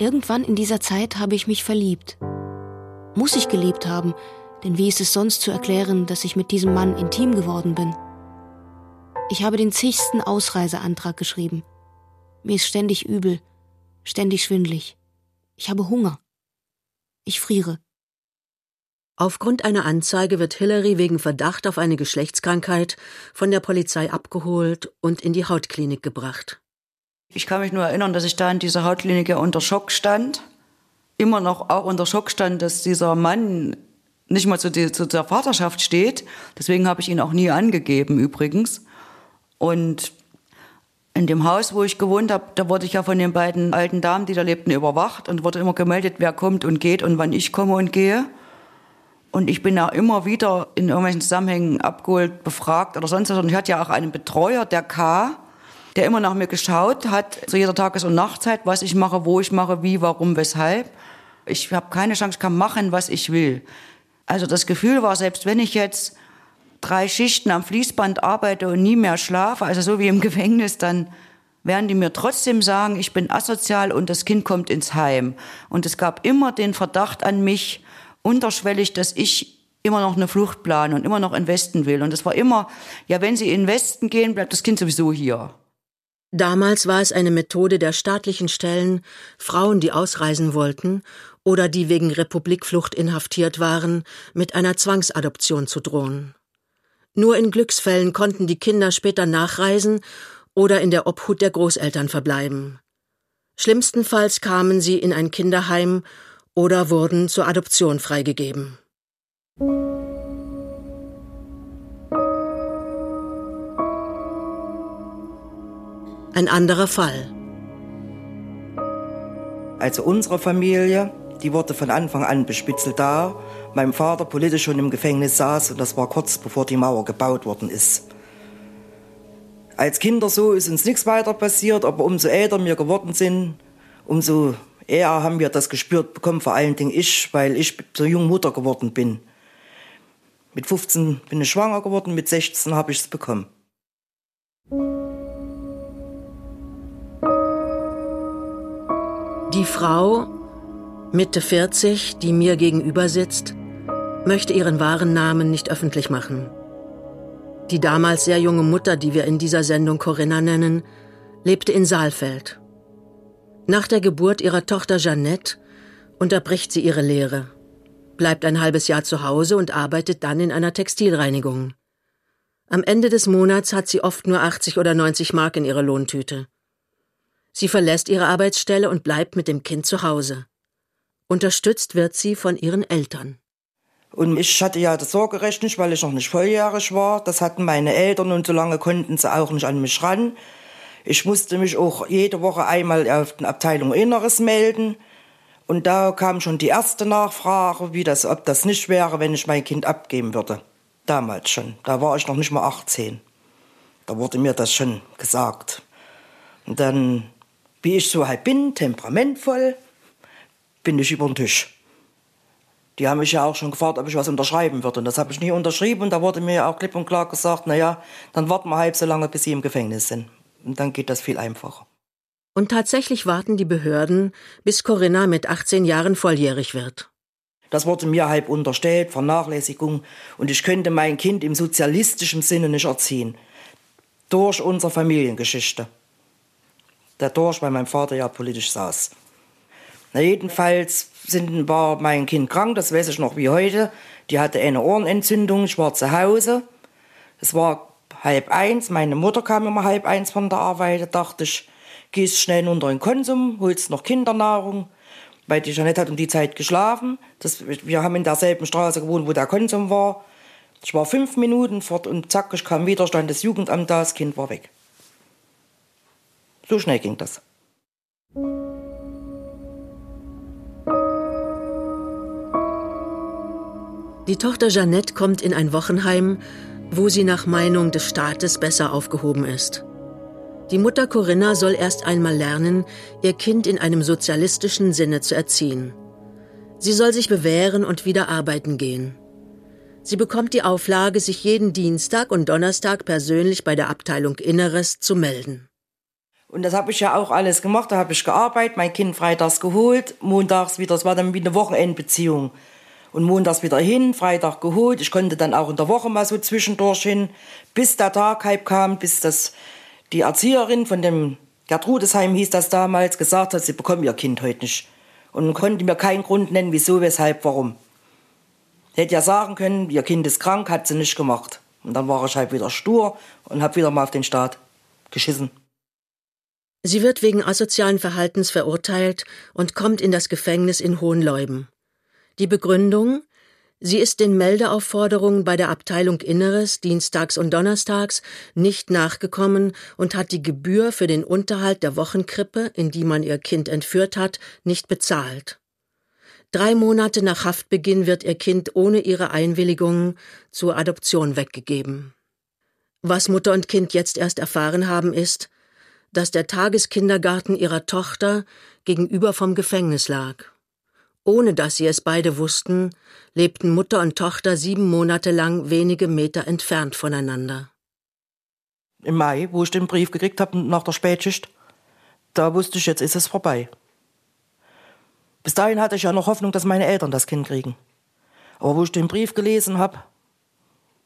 Irgendwann 0.00 0.44
in 0.44 0.54
dieser 0.54 0.80
Zeit 0.80 1.18
habe 1.18 1.34
ich 1.34 1.46
mich 1.46 1.62
verliebt. 1.62 2.16
Muss 3.14 3.36
ich 3.36 3.48
geliebt 3.48 3.86
haben, 3.86 4.14
denn 4.64 4.78
wie 4.78 4.88
ist 4.88 5.02
es 5.02 5.12
sonst 5.12 5.42
zu 5.42 5.50
erklären, 5.50 6.06
dass 6.06 6.24
ich 6.24 6.36
mit 6.36 6.52
diesem 6.52 6.72
Mann 6.72 6.96
intim 6.96 7.34
geworden 7.34 7.74
bin? 7.74 7.94
Ich 9.28 9.44
habe 9.44 9.58
den 9.58 9.72
zigsten 9.72 10.22
Ausreiseantrag 10.22 11.18
geschrieben. 11.18 11.64
Mir 12.42 12.56
ist 12.56 12.64
ständig 12.64 13.06
übel, 13.06 13.40
ständig 14.02 14.42
schwindlig. 14.42 14.96
Ich 15.56 15.68
habe 15.68 15.90
Hunger. 15.90 16.18
Ich 17.26 17.38
friere. 17.38 17.78
Aufgrund 19.16 19.66
einer 19.66 19.84
Anzeige 19.84 20.38
wird 20.38 20.54
Hillary 20.54 20.96
wegen 20.96 21.18
Verdacht 21.18 21.66
auf 21.66 21.76
eine 21.76 21.96
Geschlechtskrankheit 21.96 22.96
von 23.34 23.50
der 23.50 23.60
Polizei 23.60 24.10
abgeholt 24.10 24.90
und 25.02 25.20
in 25.20 25.34
die 25.34 25.44
Hautklinik 25.44 26.02
gebracht. 26.02 26.59
Ich 27.32 27.46
kann 27.46 27.60
mich 27.60 27.72
nur 27.72 27.84
erinnern, 27.84 28.12
dass 28.12 28.24
ich 28.24 28.34
da 28.34 28.50
in 28.50 28.58
dieser 28.58 28.84
Hautklinik 28.84 29.28
ja 29.28 29.36
unter 29.36 29.60
Schock 29.60 29.92
stand. 29.92 30.42
Immer 31.16 31.40
noch 31.40 31.70
auch 31.70 31.84
unter 31.84 32.04
Schock 32.04 32.28
stand, 32.28 32.60
dass 32.60 32.82
dieser 32.82 33.14
Mann 33.14 33.76
nicht 34.26 34.46
mal 34.46 34.58
zu, 34.58 34.70
die, 34.70 34.90
zu 34.90 35.06
der 35.06 35.22
Vaterschaft 35.22 35.80
steht. 35.80 36.24
Deswegen 36.58 36.88
habe 36.88 37.00
ich 37.00 37.08
ihn 37.08 37.20
auch 37.20 37.32
nie 37.32 37.50
angegeben 37.50 38.18
übrigens. 38.18 38.84
Und 39.58 40.12
in 41.14 41.28
dem 41.28 41.44
Haus, 41.44 41.72
wo 41.72 41.84
ich 41.84 41.98
gewohnt 41.98 42.32
habe, 42.32 42.46
da 42.56 42.68
wurde 42.68 42.86
ich 42.86 42.94
ja 42.94 43.04
von 43.04 43.18
den 43.18 43.32
beiden 43.32 43.74
alten 43.74 44.00
Damen, 44.00 44.26
die 44.26 44.34
da 44.34 44.42
lebten, 44.42 44.72
überwacht 44.72 45.28
und 45.28 45.44
wurde 45.44 45.60
immer 45.60 45.74
gemeldet, 45.74 46.14
wer 46.18 46.32
kommt 46.32 46.64
und 46.64 46.80
geht 46.80 47.02
und 47.02 47.16
wann 47.18 47.32
ich 47.32 47.52
komme 47.52 47.74
und 47.74 47.92
gehe. 47.92 48.26
Und 49.30 49.48
ich 49.48 49.62
bin 49.62 49.76
ja 49.76 49.88
immer 49.88 50.24
wieder 50.24 50.68
in 50.74 50.88
irgendwelchen 50.88 51.20
Zusammenhängen 51.20 51.80
abgeholt, 51.80 52.42
befragt 52.42 52.96
oder 52.96 53.06
sonst 53.06 53.30
was. 53.30 53.38
Und 53.38 53.48
ich 53.48 53.54
hatte 53.54 53.70
ja 53.70 53.82
auch 53.82 53.90
einen 53.90 54.10
Betreuer, 54.10 54.64
der 54.64 54.82
K., 54.82 55.36
der 55.96 56.06
immer 56.06 56.20
nach 56.20 56.34
mir 56.34 56.46
geschaut 56.46 57.08
hat, 57.08 57.38
zu 57.48 57.56
jeder 57.56 57.74
Tages- 57.74 58.04
und 58.04 58.14
Nachtzeit, 58.14 58.60
was 58.64 58.82
ich 58.82 58.94
mache, 58.94 59.24
wo 59.24 59.40
ich 59.40 59.52
mache, 59.52 59.82
wie, 59.82 60.00
warum, 60.00 60.36
weshalb. 60.36 60.90
Ich 61.46 61.72
habe 61.72 61.86
keine 61.90 62.14
Chance, 62.14 62.38
kann 62.38 62.56
machen, 62.56 62.92
was 62.92 63.08
ich 63.08 63.30
will. 63.32 63.62
Also 64.26 64.46
das 64.46 64.66
Gefühl 64.66 65.02
war, 65.02 65.16
selbst 65.16 65.46
wenn 65.46 65.58
ich 65.58 65.74
jetzt 65.74 66.16
drei 66.80 67.08
Schichten 67.08 67.50
am 67.50 67.64
Fließband 67.64 68.22
arbeite 68.22 68.68
und 68.68 68.82
nie 68.82 68.96
mehr 68.96 69.18
schlafe, 69.18 69.64
also 69.64 69.80
so 69.80 69.98
wie 69.98 70.08
im 70.08 70.20
Gefängnis, 70.22 70.78
dann 70.78 71.08
werden 71.62 71.88
die 71.88 71.94
mir 71.94 72.12
trotzdem 72.12 72.62
sagen, 72.62 72.98
ich 72.98 73.12
bin 73.12 73.30
asozial 73.30 73.92
und 73.92 74.08
das 74.08 74.24
Kind 74.24 74.44
kommt 74.44 74.70
ins 74.70 74.94
Heim. 74.94 75.34
Und 75.68 75.84
es 75.84 75.98
gab 75.98 76.24
immer 76.24 76.52
den 76.52 76.72
Verdacht 76.72 77.24
an 77.24 77.42
mich, 77.42 77.84
unterschwellig, 78.22 78.92
dass 78.92 79.12
ich 79.16 79.58
immer 79.82 80.00
noch 80.00 80.16
eine 80.16 80.28
Flucht 80.28 80.62
plane 80.62 80.94
und 80.94 81.04
immer 81.04 81.20
noch 81.20 81.32
in 81.32 81.46
Westen 81.46 81.86
will. 81.86 82.02
Und 82.02 82.12
es 82.12 82.24
war 82.24 82.34
immer, 82.34 82.68
ja, 83.06 83.20
wenn 83.20 83.36
Sie 83.36 83.50
in 83.50 83.66
Westen 83.66 84.10
gehen, 84.10 84.34
bleibt 84.34 84.52
das 84.52 84.62
Kind 84.62 84.78
sowieso 84.78 85.12
hier. 85.12 85.54
Damals 86.32 86.86
war 86.86 87.00
es 87.00 87.10
eine 87.10 87.32
Methode 87.32 87.78
der 87.78 87.92
staatlichen 87.92 88.48
Stellen, 88.48 89.00
Frauen, 89.36 89.80
die 89.80 89.90
ausreisen 89.90 90.54
wollten 90.54 91.02
oder 91.42 91.68
die 91.68 91.88
wegen 91.88 92.12
Republikflucht 92.12 92.94
inhaftiert 92.94 93.58
waren, 93.58 94.04
mit 94.32 94.54
einer 94.54 94.76
Zwangsadoption 94.76 95.66
zu 95.66 95.80
drohen. 95.80 96.34
Nur 97.14 97.36
in 97.36 97.50
Glücksfällen 97.50 98.12
konnten 98.12 98.46
die 98.46 98.58
Kinder 98.58 98.92
später 98.92 99.26
nachreisen 99.26 100.00
oder 100.54 100.80
in 100.80 100.92
der 100.92 101.08
Obhut 101.08 101.40
der 101.40 101.50
Großeltern 101.50 102.08
verbleiben. 102.08 102.78
Schlimmstenfalls 103.58 104.40
kamen 104.40 104.80
sie 104.80 104.98
in 104.98 105.12
ein 105.12 105.32
Kinderheim 105.32 106.04
oder 106.54 106.90
wurden 106.90 107.28
zur 107.28 107.48
Adoption 107.48 107.98
freigegeben. 107.98 108.78
Ein 116.32 116.48
anderer 116.48 116.86
Fall. 116.86 117.28
Also 119.80 120.04
unsere 120.04 120.38
Familie, 120.38 121.12
die 121.42 121.52
wurde 121.52 121.74
von 121.74 121.90
Anfang 121.90 122.22
an 122.22 122.46
bespitzelt 122.46 122.98
da. 122.98 123.34
Mein 123.74 123.92
Vater 123.92 124.24
politisch 124.24 124.64
schon 124.64 124.78
im 124.78 124.90
Gefängnis 124.90 125.38
saß 125.38 125.72
und 125.72 125.80
das 125.80 125.96
war 125.96 126.08
kurz 126.08 126.38
bevor 126.38 126.66
die 126.66 126.76
Mauer 126.76 127.04
gebaut 127.04 127.46
worden 127.46 127.68
ist. 127.68 128.08
Als 129.76 129.98
Kinder 129.98 130.28
so 130.28 130.52
ist 130.52 130.68
uns 130.68 130.84
nichts 130.84 131.06
weiter 131.06 131.34
passiert, 131.34 131.84
aber 131.84 132.04
umso 132.04 132.28
älter 132.28 132.62
wir 132.64 132.76
geworden 132.76 133.14
sind, 133.14 133.54
umso 134.06 134.54
eher 134.86 135.08
haben 135.08 135.38
wir 135.38 135.48
das 135.48 135.68
gespürt 135.70 136.14
bekommen, 136.14 136.40
vor 136.40 136.54
allen 136.54 136.76
Dingen 136.76 136.90
ich, 136.94 137.32
weil 137.32 137.56
ich 137.56 137.78
so 137.96 138.04
jung 138.04 138.26
Mutter 138.26 138.52
geworden 138.52 138.92
bin. 138.92 139.20
Mit 140.52 140.66
15 140.66 141.22
bin 141.28 141.40
ich 141.40 141.50
schwanger 141.50 141.80
geworden, 141.80 142.14
mit 142.14 142.28
16 142.28 142.74
habe 142.74 142.92
ich 142.92 142.98
es 142.98 143.08
bekommen. 143.08 143.46
Die 149.54 149.64
Frau, 149.64 150.28
Mitte 151.10 151.40
40, 151.40 152.18
die 152.18 152.32
mir 152.32 152.56
gegenüber 152.56 153.08
sitzt, 153.08 153.56
möchte 154.24 154.52
ihren 154.52 154.78
wahren 154.78 155.12
Namen 155.12 155.50
nicht 155.50 155.72
öffentlich 155.72 156.08
machen. 156.08 156.48
Die 157.68 157.80
damals 157.80 158.26
sehr 158.26 158.38
junge 158.38 158.62
Mutter, 158.62 158.96
die 158.96 159.12
wir 159.12 159.24
in 159.24 159.38
dieser 159.38 159.64
Sendung 159.64 159.98
Corinna 159.98 160.40
nennen, 160.40 160.84
lebte 161.42 161.72
in 161.72 161.84
Saalfeld. 161.84 162.60
Nach 163.66 163.88
der 163.88 164.00
Geburt 164.00 164.40
ihrer 164.40 164.66
Tochter 164.66 164.98
Jeannette 164.98 165.56
unterbricht 166.20 166.70
sie 166.70 166.82
ihre 166.82 167.02
Lehre, 167.02 167.46
bleibt 168.16 168.44
ein 168.44 168.60
halbes 168.60 168.86
Jahr 168.86 169.02
zu 169.02 169.24
Hause 169.24 169.56
und 169.56 169.74
arbeitet 169.74 170.22
dann 170.22 170.38
in 170.38 170.52
einer 170.52 170.74
Textilreinigung. 170.74 171.74
Am 172.68 172.84
Ende 172.84 173.08
des 173.08 173.26
Monats 173.26 173.72
hat 173.72 173.88
sie 173.88 174.04
oft 174.04 174.28
nur 174.28 174.42
80 174.42 174.78
oder 174.78 174.94
90 174.94 175.32
Mark 175.32 175.56
in 175.56 175.64
ihrer 175.64 175.82
Lohntüte. 175.82 176.46
Sie 177.52 177.68
verlässt 177.68 178.08
ihre 178.08 178.26
Arbeitsstelle 178.26 178.90
und 178.90 179.02
bleibt 179.02 179.36
mit 179.36 179.48
dem 179.48 179.62
Kind 179.62 179.86
zu 179.86 180.02
Hause. 180.02 180.46
Unterstützt 181.28 181.94
wird 181.94 182.14
sie 182.14 182.34
von 182.34 182.56
ihren 182.56 182.88
Eltern. 182.88 183.38
Und 184.12 184.36
ich 184.36 184.60
hatte 184.62 184.80
ja 184.80 184.96
das 184.96 185.12
Sorgerecht 185.12 185.62
nicht, 185.62 185.78
weil 185.78 185.92
ich 185.92 186.02
noch 186.02 186.12
nicht 186.12 186.28
volljährig 186.28 186.92
war. 186.92 187.22
Das 187.22 187.40
hatten 187.40 187.64
meine 187.64 187.94
Eltern 187.94 188.32
und 188.32 188.46
so 188.46 188.52
lange 188.52 188.78
konnten 188.78 189.16
sie 189.16 189.32
auch 189.32 189.52
nicht 189.52 189.64
an 189.64 189.80
mich 189.80 190.02
ran. 190.02 190.36
Ich 191.04 191.24
musste 191.24 191.58
mich 191.58 191.76
auch 191.76 192.08
jede 192.08 192.40
Woche 192.42 192.66
einmal 192.66 193.08
auf 193.08 193.36
die 193.36 193.44
Abteilung 193.44 193.94
Inneres 193.94 194.40
melden. 194.40 194.96
Und 195.66 195.86
da 195.86 196.10
kam 196.10 196.40
schon 196.40 196.58
die 196.58 196.66
erste 196.66 197.06
Nachfrage, 197.06 197.92
wie 197.92 198.02
das, 198.02 198.26
ob 198.26 198.44
das 198.44 198.64
nicht 198.64 198.88
wäre, 198.88 199.20
wenn 199.20 199.32
ich 199.32 199.46
mein 199.46 199.62
Kind 199.62 199.86
abgeben 199.86 200.34
würde. 200.34 200.60
Damals 201.06 201.48
schon. 201.48 201.76
Da 201.84 202.00
war 202.00 202.16
ich 202.16 202.26
noch 202.26 202.34
nicht 202.34 202.50
mal 202.50 202.66
18. 202.66 203.20
Da 204.06 204.16
wurde 204.16 204.38
mir 204.38 204.52
das 204.52 204.72
schon 204.72 205.00
gesagt. 205.16 205.82
Und 206.66 206.80
dann 206.80 207.30
wie 207.82 207.96
ich 207.96 208.10
so 208.10 208.26
halt 208.26 208.44
bin, 208.44 208.74
temperamentvoll, 208.74 209.76
bin 210.82 210.98
ich 210.98 211.12
über 211.12 211.26
den 211.26 211.34
Tisch. 211.34 211.74
Die 212.98 213.08
haben 213.08 213.18
mich 213.18 213.32
ja 213.32 213.44
auch 213.44 213.56
schon 213.56 213.70
gefragt, 213.70 213.98
ob 213.98 214.06
ich 214.08 214.14
was 214.14 214.28
unterschreiben 214.28 214.84
würde. 214.84 215.00
Und 215.00 215.06
das 215.06 215.16
habe 215.16 215.32
ich 215.32 215.40
nie 215.40 215.50
unterschrieben. 215.50 216.02
Und 216.02 216.10
da 216.10 216.20
wurde 216.20 216.42
mir 216.42 216.66
auch 216.66 216.78
klipp 216.78 216.94
und 216.94 217.06
klar 217.06 217.28
gesagt, 217.28 217.62
na 217.66 217.74
ja, 217.74 218.02
dann 218.34 218.50
warten 218.50 218.68
wir 218.68 218.76
halb 218.76 218.94
so 218.94 219.06
lange, 219.06 219.28
bis 219.28 219.44
sie 219.44 219.52
im 219.52 219.62
Gefängnis 219.62 220.08
sind. 220.08 220.28
Und 220.64 220.78
dann 220.78 220.92
geht 220.92 221.08
das 221.08 221.22
viel 221.22 221.38
einfacher. 221.38 221.86
Und 222.54 222.70
tatsächlich 222.70 223.24
warten 223.24 223.56
die 223.56 223.64
Behörden, 223.64 224.32
bis 224.64 224.82
Corinna 224.82 225.26
mit 225.26 225.48
18 225.48 225.86
Jahren 225.86 226.14
volljährig 226.14 226.74
wird. 226.74 227.10
Das 227.70 227.86
wurde 227.86 228.06
mir 228.06 228.28
halb 228.28 228.48
unterstellt, 228.48 229.12
Vernachlässigung. 229.12 230.02
Und 230.36 230.50
ich 230.50 230.62
könnte 230.62 230.90
mein 230.90 231.16
Kind 231.16 231.42
im 231.42 231.54
sozialistischen 231.54 232.42
Sinne 232.42 232.68
nicht 232.68 232.84
erziehen. 232.84 233.36
Durch 234.28 234.60
unsere 234.60 234.90
Familiengeschichte. 234.90 235.86
Dadurch, 237.20 237.62
weil 237.62 237.70
mein 237.70 237.86
Vater 237.86 238.16
ja 238.16 238.28
politisch 238.28 238.72
saß. 238.72 239.10
Na, 240.12 240.20
jedenfalls 240.20 241.10
sind, 241.26 241.68
war 241.68 242.00
mein 242.00 242.26
Kind 242.26 242.50
krank, 242.50 242.74
das 242.74 242.92
weiß 242.92 243.08
ich 243.08 243.18
noch 243.18 243.36
wie 243.36 243.48
heute. 243.48 243.92
Die 244.30 244.40
hatte 244.40 244.60
eine 244.60 244.80
Ohrenentzündung, 244.80 245.64
ich 245.64 245.78
war 245.78 245.94
zu 245.94 246.10
Hause. 246.10 246.62
Es 247.40 247.54
war 247.54 247.88
halb 248.22 248.50
eins, 248.50 248.90
meine 248.90 249.14
Mutter 249.14 249.42
kam 249.42 249.66
immer 249.66 249.84
halb 249.84 250.06
eins 250.06 250.30
von 250.30 250.48
der 250.48 250.58
Arbeit. 250.58 251.02
Da 251.02 251.06
dachte 251.06 251.44
ich, 251.44 251.68
gehst 252.12 252.40
schnell 252.40 252.66
unter 252.68 252.88
den 252.88 252.98
Konsum, 252.98 253.58
holst 253.60 253.90
noch 253.90 254.02
Kindernahrung 254.02 254.88
weil 255.50 255.60
die 255.60 255.72
Jeanette 255.72 256.00
hat 256.00 256.10
um 256.10 256.16
die 256.16 256.28
Zeit 256.28 256.54
geschlafen. 256.54 257.18
Das, 257.40 257.64
wir 257.66 258.02
haben 258.02 258.14
in 258.14 258.24
derselben 258.24 258.66
Straße 258.66 259.00
gewohnt, 259.00 259.26
wo 259.26 259.32
der 259.32 259.46
Konsum 259.46 259.90
war. 259.90 260.24
Ich 260.82 260.94
war 260.94 261.04
fünf 261.04 261.36
Minuten 261.36 261.82
fort 261.82 262.06
und 262.06 262.30
zack, 262.30 262.54
ich 262.54 262.64
kam 262.64 262.86
wieder, 262.86 263.06
stand 263.06 263.28
das 263.28 263.42
Jugendamt 263.42 263.90
da, 263.90 263.98
das 263.98 264.14
Kind 264.14 264.36
war 264.36 264.48
weg. 264.48 264.70
So 266.70 266.78
schnell 266.78 267.00
ging 267.00 267.16
das. 267.16 267.42
Die 274.28 274.36
Tochter 274.36 274.68
Jeannette 274.68 275.14
kommt 275.14 275.42
in 275.42 275.52
ein 275.52 275.72
Wochenheim, 275.72 276.38
wo 276.92 277.08
sie 277.08 277.24
nach 277.24 277.46
Meinung 277.46 277.90
des 277.90 278.08
Staates 278.08 278.58
besser 278.58 278.92
aufgehoben 278.92 279.44
ist. 279.44 279.84
Die 280.70 280.78
Mutter 280.78 281.08
Corinna 281.08 281.56
soll 281.56 281.74
erst 281.74 282.06
einmal 282.06 282.36
lernen, 282.36 282.84
ihr 283.22 283.32
Kind 283.32 283.66
in 283.66 283.80
einem 283.80 284.04
sozialistischen 284.04 284.92
Sinne 284.92 285.20
zu 285.22 285.34
erziehen. 285.34 285.92
Sie 286.78 286.92
soll 286.92 287.12
sich 287.12 287.28
bewähren 287.28 287.84
und 287.84 288.04
wieder 288.04 288.28
arbeiten 288.28 288.78
gehen. 288.78 289.16
Sie 290.04 290.16
bekommt 290.16 290.54
die 290.54 290.62
Auflage, 290.62 291.18
sich 291.18 291.42
jeden 291.42 291.72
Dienstag 291.72 292.30
und 292.30 292.48
Donnerstag 292.48 293.04
persönlich 293.04 293.64
bei 293.64 293.74
der 293.74 293.90
Abteilung 293.90 294.36
Inneres 294.36 295.00
zu 295.00 295.16
melden. 295.16 295.69
Und 296.50 296.62
das 296.62 296.74
habe 296.74 296.90
ich 296.90 297.00
ja 297.00 297.14
auch 297.14 297.30
alles 297.30 297.62
gemacht. 297.62 297.92
Da 297.92 297.96
habe 297.96 298.12
ich 298.12 298.24
gearbeitet, 298.24 298.76
mein 298.76 298.92
Kind 298.92 299.14
freitags 299.16 299.60
geholt, 299.60 300.14
montags 300.20 300.78
wieder, 300.78 300.94
das 300.94 301.04
war 301.04 301.14
dann 301.14 301.32
wie 301.32 301.40
eine 301.40 301.54
Wochenendbeziehung. 301.54 302.50
Und 303.12 303.24
montags 303.24 303.62
wieder 303.62 303.78
hin, 303.78 304.14
Freitag 304.14 304.60
geholt. 304.60 305.00
Ich 305.00 305.10
konnte 305.10 305.36
dann 305.36 305.54
auch 305.54 305.68
in 305.68 305.76
der 305.76 305.88
Woche 305.88 306.08
mal 306.08 306.24
so 306.24 306.38
zwischendurch 306.38 307.02
hin, 307.02 307.28
bis 307.74 307.96
der 307.96 308.12
Tag 308.12 308.44
halb 308.44 308.64
kam, 308.64 308.98
bis 308.98 309.20
das 309.20 309.52
die 310.12 310.20
Erzieherin 310.20 310.86
von 310.86 311.02
dem 311.02 311.36
Gertrudesheim 311.68 312.34
hieß 312.34 312.50
das 312.50 312.68
damals, 312.68 313.16
gesagt 313.16 313.54
hat, 313.54 313.64
sie 313.64 313.72
bekommen 313.72 314.02
ihr 314.02 314.12
Kind 314.12 314.42
heute 314.42 314.60
nicht. 314.60 314.88
Und 315.32 315.54
konnte 315.54 315.84
mir 315.84 315.94
keinen 315.94 316.24
Grund 316.24 316.50
nennen, 316.50 316.72
wieso, 316.72 317.00
weshalb, 317.00 317.44
warum. 317.44 317.76
Hätte 318.94 319.14
ja 319.14 319.20
sagen 319.20 319.54
können, 319.54 319.88
ihr 319.88 320.02
Kind 320.02 320.26
ist 320.26 320.40
krank, 320.40 320.68
hat 320.68 320.88
sie 320.88 320.96
nicht 320.96 321.14
gemacht. 321.14 321.60
Und 321.84 321.94
dann 321.94 322.08
war 322.08 322.24
ich 322.24 322.34
halt 322.34 322.50
wieder 322.50 322.70
stur 322.70 323.16
und 323.44 323.62
hab 323.62 323.76
wieder 323.76 323.92
mal 323.92 324.02
auf 324.02 324.10
den 324.10 324.24
Staat 324.24 324.58
geschissen. 325.12 325.50
Sie 326.82 327.02
wird 327.02 327.22
wegen 327.22 327.42
asozialen 327.42 327.98
Verhaltens 327.98 328.50
verurteilt 328.50 329.24
und 329.52 329.74
kommt 329.74 330.00
in 330.00 330.12
das 330.12 330.28
Gefängnis 330.28 330.80
in 330.80 331.00
Hohenleuben. 331.00 331.68
Die 332.38 332.46
Begründung, 332.46 333.22
Sie 333.82 333.98
ist 333.98 334.20
den 334.20 334.36
Meldeaufforderungen 334.36 335.44
bei 335.44 335.56
der 335.56 335.70
Abteilung 335.70 336.20
Inneres 336.20 336.80
dienstags 336.80 337.38
und 337.38 337.54
donnerstags 337.54 338.20
nicht 338.54 338.90
nachgekommen 338.90 339.72
und 339.96 340.14
hat 340.14 340.32
die 340.32 340.42
Gebühr 340.42 340.92
für 340.92 341.06
den 341.06 341.24
Unterhalt 341.24 341.82
der 341.82 341.96
Wochenkrippe, 341.96 342.72
in 342.74 342.90
die 342.90 343.04
man 343.04 343.22
ihr 343.22 343.38
Kind 343.38 343.70
entführt 343.70 344.18
hat, 344.18 344.38
nicht 344.64 344.86
bezahlt. 344.88 345.60
Drei 346.52 346.74
Monate 346.74 347.22
nach 347.22 347.44
Haftbeginn 347.46 348.06
wird 348.06 348.22
ihr 348.22 348.34
Kind 348.34 348.74
ohne 348.74 349.00
ihre 349.00 349.30
Einwilligung 349.30 350.16
zur 350.50 350.76
Adoption 350.76 351.36
weggegeben. 351.36 352.12
Was 353.00 353.30
Mutter 353.30 353.52
und 353.52 353.66
Kind 353.66 353.94
jetzt 353.94 354.18
erst 354.18 354.38
erfahren 354.38 354.88
haben, 354.88 355.14
ist, 355.14 355.48
dass 356.12 356.30
der 356.30 356.46
Tageskindergarten 356.46 357.56
ihrer 357.56 357.86
Tochter 357.86 358.44
gegenüber 358.84 359.32
vom 359.32 359.54
Gefängnis 359.54 360.08
lag. 360.08 360.44
Ohne 361.24 361.54
dass 361.54 361.76
sie 361.76 361.86
es 361.86 362.00
beide 362.00 362.38
wussten, 362.38 362.90
lebten 363.34 363.70
Mutter 363.70 364.00
und 364.00 364.16
Tochter 364.16 364.56
sieben 364.56 364.88
Monate 364.88 365.30
lang 365.30 365.70
wenige 365.70 366.08
Meter 366.08 366.48
entfernt 366.48 366.96
voneinander. 366.96 367.70
Im 369.02 369.16
Mai, 369.16 369.48
wo 369.50 369.62
ich 369.62 369.70
den 369.70 369.86
Brief 369.86 370.10
gekriegt 370.10 370.40
habe 370.40 370.58
nach 370.58 370.82
der 370.82 370.92
Spätschicht, 370.92 371.48
da 372.34 372.54
wusste 372.54 372.78
ich, 372.78 372.86
jetzt 372.86 373.00
ist 373.00 373.16
es 373.16 373.26
vorbei. 373.26 373.68
Bis 375.42 375.54
dahin 375.54 375.80
hatte 375.80 375.96
ich 375.96 376.02
ja 376.02 376.12
noch 376.12 376.26
Hoffnung, 376.26 376.52
dass 376.52 376.64
meine 376.64 376.86
Eltern 376.86 377.10
das 377.10 377.26
Kind 377.26 377.46
kriegen. 377.46 377.76
Aber 378.58 378.76
wo 378.76 378.84
ich 378.84 378.92
den 378.92 379.08
Brief 379.08 379.34
gelesen 379.34 379.78
habe, 379.78 380.02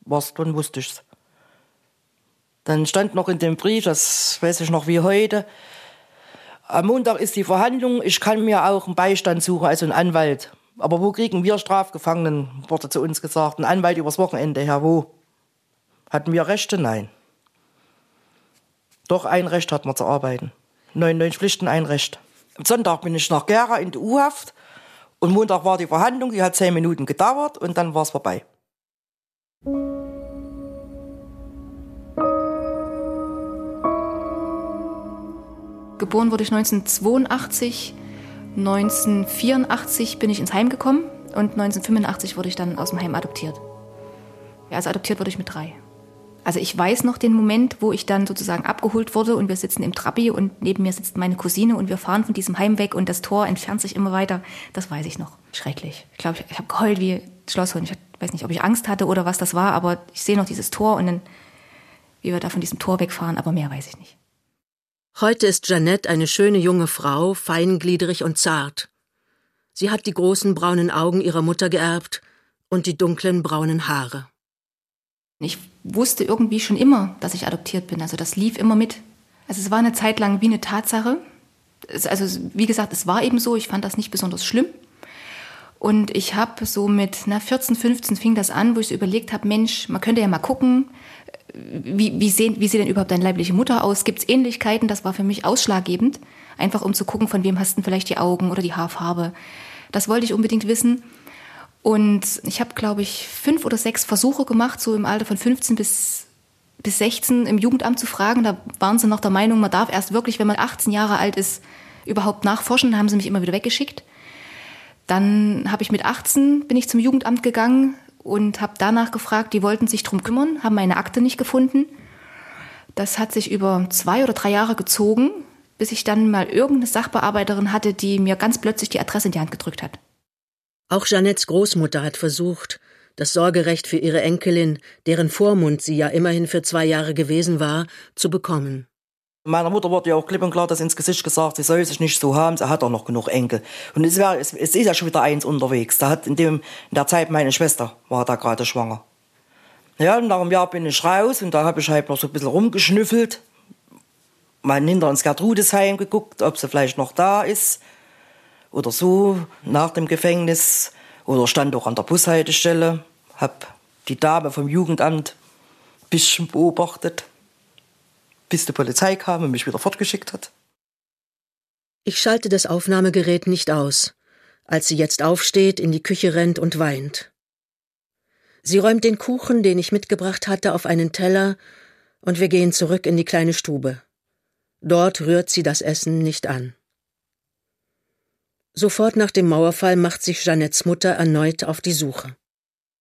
war's, 0.00 0.34
dann 0.34 0.54
wusste 0.54 0.80
ich's. 0.80 1.02
Dann 2.64 2.86
stand 2.86 3.14
noch 3.14 3.28
in 3.28 3.38
dem 3.38 3.56
Brief, 3.56 3.84
das 3.84 4.38
weiß 4.40 4.60
ich 4.60 4.70
noch 4.70 4.86
wie 4.86 5.00
heute, 5.00 5.46
am 6.66 6.86
Montag 6.86 7.20
ist 7.20 7.36
die 7.36 7.44
Verhandlung. 7.44 8.02
Ich 8.02 8.20
kann 8.20 8.42
mir 8.42 8.64
auch 8.64 8.86
einen 8.86 8.94
Beistand 8.94 9.42
suchen, 9.42 9.66
also 9.66 9.84
einen 9.84 9.92
Anwalt. 9.92 10.50
Aber 10.78 11.00
wo 11.00 11.12
kriegen 11.12 11.44
wir 11.44 11.58
Strafgefangenen, 11.58 12.64
wurde 12.68 12.88
zu 12.88 13.02
uns 13.02 13.20
gesagt. 13.20 13.58
Ein 13.58 13.64
Anwalt 13.64 13.98
übers 13.98 14.18
Wochenende 14.18 14.62
her, 14.62 14.82
wo? 14.82 15.10
Hatten 16.10 16.32
wir 16.32 16.48
Rechte? 16.48 16.78
Nein. 16.78 17.10
Doch 19.08 19.26
ein 19.26 19.46
Recht 19.46 19.70
hat 19.72 19.84
man 19.84 19.94
zu 19.94 20.06
arbeiten. 20.06 20.52
99 20.94 21.38
Pflichten, 21.38 21.68
ein 21.68 21.84
Recht. 21.84 22.18
Am 22.56 22.64
Sonntag 22.64 23.02
bin 23.02 23.14
ich 23.14 23.28
nach 23.28 23.46
Gera 23.46 23.76
in 23.76 23.90
die 23.90 23.98
U-Haft 23.98 24.54
und 25.18 25.32
Montag 25.32 25.64
war 25.64 25.76
die 25.76 25.86
Verhandlung, 25.86 26.30
die 26.30 26.42
hat 26.42 26.56
zehn 26.56 26.72
Minuten 26.72 27.04
gedauert 27.04 27.58
und 27.58 27.76
dann 27.76 27.94
war 27.94 28.02
es 28.02 28.10
vorbei. 28.10 28.44
Geboren 36.04 36.30
wurde 36.30 36.42
ich 36.42 36.52
1982. 36.52 37.94
1984 38.58 40.18
bin 40.18 40.28
ich 40.28 40.38
ins 40.38 40.52
Heim 40.52 40.68
gekommen 40.68 41.04
und 41.28 41.52
1985 41.52 42.36
wurde 42.36 42.50
ich 42.50 42.56
dann 42.56 42.76
aus 42.76 42.90
dem 42.90 43.00
Heim 43.00 43.14
adoptiert. 43.14 43.58
Ja, 44.68 44.76
also 44.76 44.90
adoptiert 44.90 45.18
wurde 45.18 45.30
ich 45.30 45.38
mit 45.38 45.54
drei. 45.54 45.72
Also 46.44 46.60
ich 46.60 46.76
weiß 46.76 47.04
noch 47.04 47.16
den 47.16 47.32
Moment, 47.32 47.78
wo 47.80 47.90
ich 47.90 48.04
dann 48.04 48.26
sozusagen 48.26 48.66
abgeholt 48.66 49.14
wurde 49.14 49.34
und 49.34 49.48
wir 49.48 49.56
sitzen 49.56 49.82
im 49.82 49.94
Trabi 49.94 50.30
und 50.30 50.60
neben 50.60 50.82
mir 50.82 50.92
sitzt 50.92 51.16
meine 51.16 51.36
Cousine 51.36 51.74
und 51.74 51.88
wir 51.88 51.96
fahren 51.96 52.22
von 52.22 52.34
diesem 52.34 52.58
Heim 52.58 52.78
weg 52.78 52.94
und 52.94 53.08
das 53.08 53.22
Tor 53.22 53.46
entfernt 53.46 53.80
sich 53.80 53.96
immer 53.96 54.12
weiter. 54.12 54.42
Das 54.74 54.90
weiß 54.90 55.06
ich 55.06 55.18
noch. 55.18 55.38
Schrecklich. 55.54 56.06
Ich 56.12 56.18
glaube, 56.18 56.36
ich, 56.38 56.44
ich 56.50 56.58
habe 56.58 56.68
geheult 56.68 57.00
wie 57.00 57.22
Schlosshund. 57.48 57.90
Ich 57.90 57.96
weiß 58.20 58.34
nicht, 58.34 58.44
ob 58.44 58.50
ich 58.50 58.62
Angst 58.62 58.88
hatte 58.88 59.06
oder 59.06 59.24
was 59.24 59.38
das 59.38 59.54
war, 59.54 59.72
aber 59.72 60.02
ich 60.12 60.22
sehe 60.22 60.36
noch 60.36 60.44
dieses 60.44 60.68
Tor 60.68 60.96
und 60.96 61.06
dann, 61.06 61.22
wie 62.20 62.30
wir 62.30 62.40
da 62.40 62.50
von 62.50 62.60
diesem 62.60 62.78
Tor 62.78 63.00
wegfahren, 63.00 63.38
aber 63.38 63.52
mehr 63.52 63.70
weiß 63.70 63.86
ich 63.86 63.98
nicht. 63.98 64.18
Heute 65.20 65.46
ist 65.46 65.68
Jeannette 65.68 66.08
eine 66.08 66.26
schöne 66.26 66.58
junge 66.58 66.88
Frau, 66.88 67.34
feingliedrig 67.34 68.24
und 68.24 68.36
zart. 68.36 68.88
Sie 69.72 69.88
hat 69.90 70.06
die 70.06 70.12
großen 70.12 70.56
braunen 70.56 70.90
Augen 70.90 71.20
ihrer 71.20 71.40
Mutter 71.40 71.70
geerbt 71.70 72.20
und 72.68 72.86
die 72.86 72.98
dunklen 72.98 73.44
braunen 73.44 73.86
Haare. 73.86 74.26
Ich 75.38 75.58
wusste 75.84 76.24
irgendwie 76.24 76.58
schon 76.58 76.76
immer, 76.76 77.14
dass 77.20 77.34
ich 77.34 77.46
adoptiert 77.46 77.86
bin. 77.86 78.02
Also 78.02 78.16
das 78.16 78.34
lief 78.34 78.58
immer 78.58 78.74
mit. 78.74 78.96
Also 79.46 79.60
es 79.60 79.70
war 79.70 79.78
eine 79.78 79.92
Zeit 79.92 80.18
lang 80.18 80.40
wie 80.40 80.46
eine 80.46 80.60
Tatsache. 80.60 81.18
Also 81.88 82.40
wie 82.52 82.66
gesagt, 82.66 82.92
es 82.92 83.06
war 83.06 83.22
eben 83.22 83.38
so. 83.38 83.54
Ich 83.54 83.68
fand 83.68 83.84
das 83.84 83.96
nicht 83.96 84.10
besonders 84.10 84.44
schlimm. 84.44 84.66
Und 85.78 86.16
ich 86.16 86.34
habe 86.34 86.66
so 86.66 86.88
mit 86.88 87.18
na, 87.26 87.38
14, 87.38 87.76
15 87.76 88.16
fing 88.16 88.34
das 88.34 88.50
an, 88.50 88.74
wo 88.74 88.80
ich 88.80 88.88
so 88.88 88.94
überlegt 88.94 89.32
habe, 89.32 89.46
Mensch, 89.46 89.88
man 89.88 90.00
könnte 90.00 90.22
ja 90.22 90.26
mal 90.26 90.38
gucken, 90.38 90.90
wie, 91.54 92.18
wie, 92.18 92.30
sehen, 92.30 92.56
wie 92.58 92.68
sieht 92.68 92.80
denn 92.80 92.88
überhaupt 92.88 93.10
deine 93.10 93.22
leibliche 93.22 93.52
Mutter 93.52 93.84
aus? 93.84 94.04
Gibt 94.04 94.18
es 94.20 94.28
Ähnlichkeiten? 94.28 94.88
Das 94.88 95.04
war 95.04 95.12
für 95.12 95.22
mich 95.22 95.44
ausschlaggebend, 95.44 96.20
einfach 96.58 96.82
um 96.82 96.94
zu 96.94 97.04
gucken, 97.04 97.28
von 97.28 97.44
wem 97.44 97.58
hast 97.58 97.78
du 97.78 97.82
vielleicht 97.82 98.08
die 98.08 98.18
Augen 98.18 98.50
oder 98.50 98.60
die 98.60 98.74
Haarfarbe. 98.74 99.32
Das 99.92 100.08
wollte 100.08 100.24
ich 100.24 100.32
unbedingt 100.32 100.66
wissen. 100.66 101.02
Und 101.82 102.40
ich 102.44 102.60
habe, 102.60 102.74
glaube 102.74 103.02
ich, 103.02 103.28
fünf 103.28 103.64
oder 103.64 103.76
sechs 103.76 104.04
Versuche 104.04 104.44
gemacht, 104.44 104.80
so 104.80 104.94
im 104.94 105.06
Alter 105.06 105.26
von 105.26 105.36
15 105.36 105.76
bis, 105.76 106.26
bis 106.82 106.98
16 106.98 107.46
im 107.46 107.58
Jugendamt 107.58 108.00
zu 108.00 108.06
fragen. 108.06 108.42
Da 108.42 108.56
waren 108.80 108.98
sie 108.98 109.06
noch 109.06 109.20
der 109.20 109.30
Meinung, 109.30 109.60
man 109.60 109.70
darf 109.70 109.92
erst 109.92 110.12
wirklich, 110.12 110.38
wenn 110.38 110.46
man 110.46 110.58
18 110.58 110.92
Jahre 110.92 111.18
alt 111.18 111.36
ist, 111.36 111.62
überhaupt 112.04 112.44
nachforschen. 112.44 112.90
Da 112.90 112.98
haben 112.98 113.08
sie 113.08 113.16
mich 113.16 113.26
immer 113.26 113.42
wieder 113.42 113.52
weggeschickt. 113.52 114.02
Dann 115.06 115.70
habe 115.70 115.82
ich 115.82 115.92
mit 115.92 116.04
18 116.04 116.66
bin 116.66 116.76
ich 116.76 116.88
zum 116.88 116.98
Jugendamt 116.98 117.42
gegangen, 117.42 117.94
und 118.24 118.60
habe 118.60 118.74
danach 118.78 119.12
gefragt, 119.12 119.52
die 119.52 119.62
wollten 119.62 119.86
sich 119.86 120.02
drum 120.02 120.24
kümmern, 120.24 120.64
haben 120.64 120.74
meine 120.74 120.96
Akte 120.96 121.20
nicht 121.20 121.38
gefunden. 121.38 121.86
Das 122.96 123.18
hat 123.18 123.32
sich 123.32 123.52
über 123.52 123.86
zwei 123.90 124.24
oder 124.24 124.32
drei 124.32 124.50
Jahre 124.50 124.74
gezogen, 124.74 125.30
bis 125.78 125.92
ich 125.92 126.02
dann 126.02 126.30
mal 126.30 126.46
irgendeine 126.46 126.86
Sachbearbeiterin 126.86 127.72
hatte, 127.72 127.92
die 127.92 128.18
mir 128.18 128.36
ganz 128.36 128.60
plötzlich 128.60 128.88
die 128.88 129.00
Adresse 129.00 129.28
in 129.28 129.32
die 129.32 129.40
Hand 129.40 129.50
gedrückt 129.50 129.82
hat. 129.82 129.98
Auch 130.88 131.06
Jeanettes 131.06 131.46
Großmutter 131.46 132.02
hat 132.02 132.16
versucht, 132.16 132.80
das 133.16 133.32
Sorgerecht 133.32 133.86
für 133.86 133.98
ihre 133.98 134.22
Enkelin, 134.22 134.78
deren 135.06 135.28
Vormund 135.28 135.82
sie 135.82 135.96
ja 135.96 136.08
immerhin 136.08 136.46
für 136.46 136.62
zwei 136.62 136.84
Jahre 136.84 137.14
gewesen 137.14 137.60
war, 137.60 137.86
zu 138.14 138.30
bekommen. 138.30 138.86
Meiner 139.46 139.68
Mutter 139.68 139.90
wurde 139.90 140.08
ja 140.08 140.16
auch 140.16 140.24
klipp 140.24 140.40
und 140.40 140.52
klar 140.52 140.66
das 140.66 140.80
ins 140.80 140.96
Gesicht 140.96 141.22
gesagt, 141.22 141.56
sie 141.56 141.62
soll 141.62 141.84
sich 141.84 142.00
nicht 142.00 142.18
so 142.18 142.34
haben, 142.34 142.56
sie 142.56 142.66
hat 142.66 142.82
auch 142.82 142.88
noch 142.88 143.04
genug 143.04 143.28
Enkel. 143.28 143.62
Und 143.94 144.02
es, 144.04 144.16
wär, 144.16 144.40
es, 144.40 144.54
es 144.54 144.74
ist 144.74 144.86
ja 144.86 144.94
schon 144.94 145.06
wieder 145.06 145.20
eins 145.20 145.44
unterwegs. 145.44 145.98
Da 145.98 146.08
hat 146.08 146.26
in, 146.26 146.34
dem, 146.34 146.62
in 146.90 146.94
der 146.94 147.06
Zeit 147.06 147.30
meine 147.30 147.52
Schwester 147.52 147.94
war 148.08 148.24
da 148.24 148.36
gerade 148.36 148.64
schwanger. 148.64 149.04
Ja, 149.98 150.16
und 150.16 150.28
nach 150.28 150.40
einem 150.40 150.50
Jahr 150.50 150.70
bin 150.70 150.86
ich 150.86 151.04
raus 151.04 151.42
und 151.42 151.52
da 151.52 151.62
habe 151.62 151.80
ich 151.80 151.90
halt 151.90 152.08
noch 152.08 152.16
so 152.16 152.26
ein 152.26 152.32
bisschen 152.32 152.48
rumgeschnüffelt. 152.48 153.42
Mal 154.62 154.82
hinter 154.82 155.10
ins 155.10 155.22
Gertrudesheim 155.22 155.98
geguckt, 155.98 156.40
ob 156.40 156.56
sie 156.56 156.66
vielleicht 156.66 156.96
noch 156.96 157.12
da 157.12 157.42
ist. 157.42 157.82
Oder 158.70 158.92
so, 158.92 159.38
nach 159.62 159.90
dem 159.90 160.08
Gefängnis. 160.08 160.92
Oder 161.26 161.46
stand 161.46 161.76
auch 161.76 161.86
an 161.86 161.94
der 161.94 162.04
Bushaltestelle. 162.04 163.04
Hab 163.36 163.74
die 164.08 164.18
Dame 164.18 164.50
vom 164.50 164.68
Jugendamt 164.68 165.36
ein 166.00 166.08
bisschen 166.08 166.46
beobachtet 166.46 167.24
bis 168.54 168.66
die 168.66 168.72
Polizei 168.72 169.16
kam 169.16 169.42
und 169.42 169.50
mich 169.50 169.66
wieder 169.66 169.80
fortgeschickt 169.80 170.32
hat. 170.32 170.52
Ich 172.04 172.20
schalte 172.20 172.48
das 172.48 172.66
Aufnahmegerät 172.66 173.48
nicht 173.48 173.68
aus, 173.68 174.14
als 174.64 174.86
sie 174.86 174.94
jetzt 174.94 175.22
aufsteht, 175.22 175.80
in 175.80 175.90
die 175.90 176.04
Küche 176.04 176.34
rennt 176.34 176.60
und 176.60 176.78
weint. 176.78 177.32
Sie 178.62 178.78
räumt 178.78 179.02
den 179.02 179.18
Kuchen, 179.18 179.64
den 179.64 179.76
ich 179.80 179.90
mitgebracht 179.90 180.46
hatte, 180.46 180.72
auf 180.72 180.86
einen 180.86 181.10
Teller, 181.10 181.56
und 182.20 182.38
wir 182.38 182.46
gehen 182.46 182.70
zurück 182.70 183.06
in 183.06 183.16
die 183.16 183.24
kleine 183.24 183.54
Stube. 183.54 184.00
Dort 184.80 185.22
rührt 185.22 185.50
sie 185.50 185.64
das 185.64 185.80
Essen 185.80 186.20
nicht 186.20 186.46
an. 186.46 186.76
Sofort 188.72 189.16
nach 189.16 189.32
dem 189.32 189.48
Mauerfall 189.48 189.96
macht 189.96 190.22
sich 190.22 190.44
Jeanettes 190.44 190.84
Mutter 190.84 191.10
erneut 191.10 191.64
auf 191.64 191.80
die 191.80 191.92
Suche. 191.92 192.36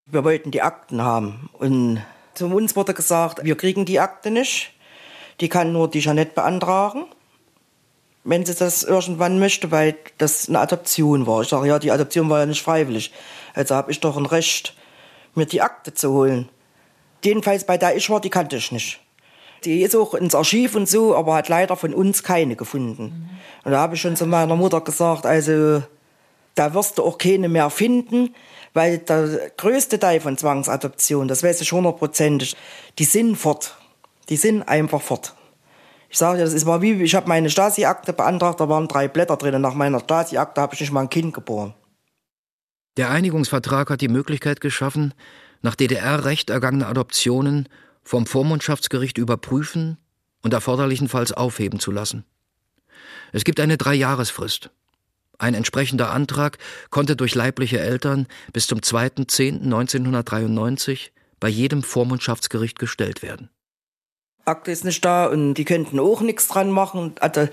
Wir 0.08 0.24
wollten 0.24 0.50
die 0.50 0.64
Akten 0.64 1.04
haben 1.04 1.52
und 1.54 2.02
zu 2.34 2.48
uns 2.48 2.76
wurde 2.76 2.96
gesagt, 2.96 3.44
wir 3.44 3.56
kriegen 3.56 3.86
die 3.86 4.00
Akte 4.00 4.32
nicht. 4.32 4.73
Die 5.44 5.50
kann 5.50 5.74
nur 5.74 5.90
die 5.90 6.00
Jeanette 6.00 6.32
beantragen, 6.36 7.04
wenn 8.24 8.46
sie 8.46 8.56
das 8.56 8.84
irgendwann 8.84 9.40
möchte, 9.40 9.72
weil 9.72 9.94
das 10.18 10.48
eine 10.48 10.62
Adoption 10.62 11.28
war. 11.28 11.42
Ich 11.42 11.50
sage, 11.50 11.68
ja, 11.68 11.80
die 11.80 11.92
Adoption 11.92 12.30
war 12.30 12.40
ja 12.40 12.46
nicht 12.46 12.62
freiwillig. 12.62 13.12
Also 13.54 13.76
habe 13.76 13.92
ich 13.92 14.00
doch 14.00 14.16
ein 14.16 14.26
Recht, 14.26 14.74
mir 15.36 15.46
die 15.46 15.62
Akte 15.62 15.94
zu 15.94 16.14
holen. 16.14 16.48
Jedenfalls 17.26 17.66
bei 17.66 17.78
der 17.78 17.98
ich 17.98 18.10
war, 18.10 18.22
die 18.22 18.30
kannte 18.30 18.56
ich 18.56 18.72
nicht. 18.72 19.02
Die 19.66 19.82
ist 19.82 19.98
auch 19.98 20.14
ins 20.14 20.34
Archiv 20.34 20.76
und 20.76 20.88
so, 20.88 21.14
aber 21.14 21.36
hat 21.36 21.50
leider 21.50 21.76
von 21.76 21.94
uns 21.94 22.24
keine 22.24 22.56
gefunden. 22.56 23.04
Mhm. 23.04 23.30
Und 23.66 23.74
da 23.74 23.80
habe 23.80 23.96
ich 23.96 24.02
schon 24.02 24.16
zu 24.16 24.26
meiner 24.26 24.56
Mutter 24.56 24.80
gesagt, 24.80 25.26
also 25.26 25.84
da 26.56 26.74
wirst 26.74 27.00
du 27.00 27.04
auch 27.04 27.18
keine 27.18 27.50
mehr 27.50 27.70
finden, 27.70 28.34
weil 28.74 29.00
der 29.00 29.52
größte 29.58 30.00
Teil 30.00 30.22
von 30.22 30.38
Zwangsadoption, 30.38 31.28
das 31.28 31.44
weiß 31.44 31.60
ich 31.60 31.74
hundertprozentig, 31.74 32.56
die 32.98 33.04
sind 33.04 33.36
fort. 33.36 33.76
Die 34.30 34.38
sind 34.38 34.64
einfach 34.64 35.02
fort. 35.02 35.36
Ich 36.10 36.18
sage 36.18 36.38
dir, 36.38 36.44
das 36.44 36.54
ist 36.54 36.66
mal 36.66 36.82
wie, 36.82 37.02
ich 37.02 37.16
habe 37.16 37.28
meine 37.28 37.50
Stasi-Akte 37.50 38.14
beantragt, 38.14 38.60
da 38.60 38.70
waren 38.70 38.88
drei 38.88 39.08
Blätter 39.08 39.36
drin. 39.36 39.60
Nach 39.62 39.74
meiner 39.74 40.00
Stasi-Akte 40.00 40.62
habe 40.62 40.76
ich 40.76 40.82
nicht 40.82 40.92
mal 40.92 41.02
ein 41.02 41.10
Kind 41.10 41.34
geboren. 41.34 41.74
Der 42.98 43.10
Einigungsvertrag 43.10 43.90
hat 43.90 44.02
die 44.02 44.08
Möglichkeit 44.08 44.62
geschaffen, 44.62 45.16
nach 45.64 45.76
DDR-Recht 45.76 46.52
ergangene 46.52 46.86
Adoptionen 46.86 47.68
vom 48.04 48.28
Vormundschaftsgericht 48.28 49.18
überprüfen 49.18 49.98
und 50.44 50.54
erforderlichenfalls 50.54 51.32
aufheben 51.32 51.80
zu 51.80 51.92
lassen. 51.92 52.26
Es 53.32 53.44
gibt 53.44 53.60
eine 53.60 53.78
Dreijahresfrist. 53.78 54.70
Ein 55.40 55.56
entsprechender 55.56 56.12
Antrag 56.12 56.60
konnte 56.92 57.16
durch 57.16 57.34
leibliche 57.34 57.80
Eltern 57.80 58.28
bis 58.52 58.68
zum 58.68 58.78
2.10.1993 58.80 61.10
bei 61.40 61.50
jedem 61.50 61.82
Vormundschaftsgericht 61.82 62.78
gestellt 62.78 63.24
werden. 63.24 63.50
Akte 64.46 64.72
ist 64.72 64.84
nicht 64.84 65.04
da 65.06 65.28
und 65.28 65.54
die 65.54 65.66
könnten 65.66 66.00
auch 66.00 66.22
nichts 66.22 66.48
dran 66.48 66.70
machen. 66.70 67.16
Also, 67.20 67.48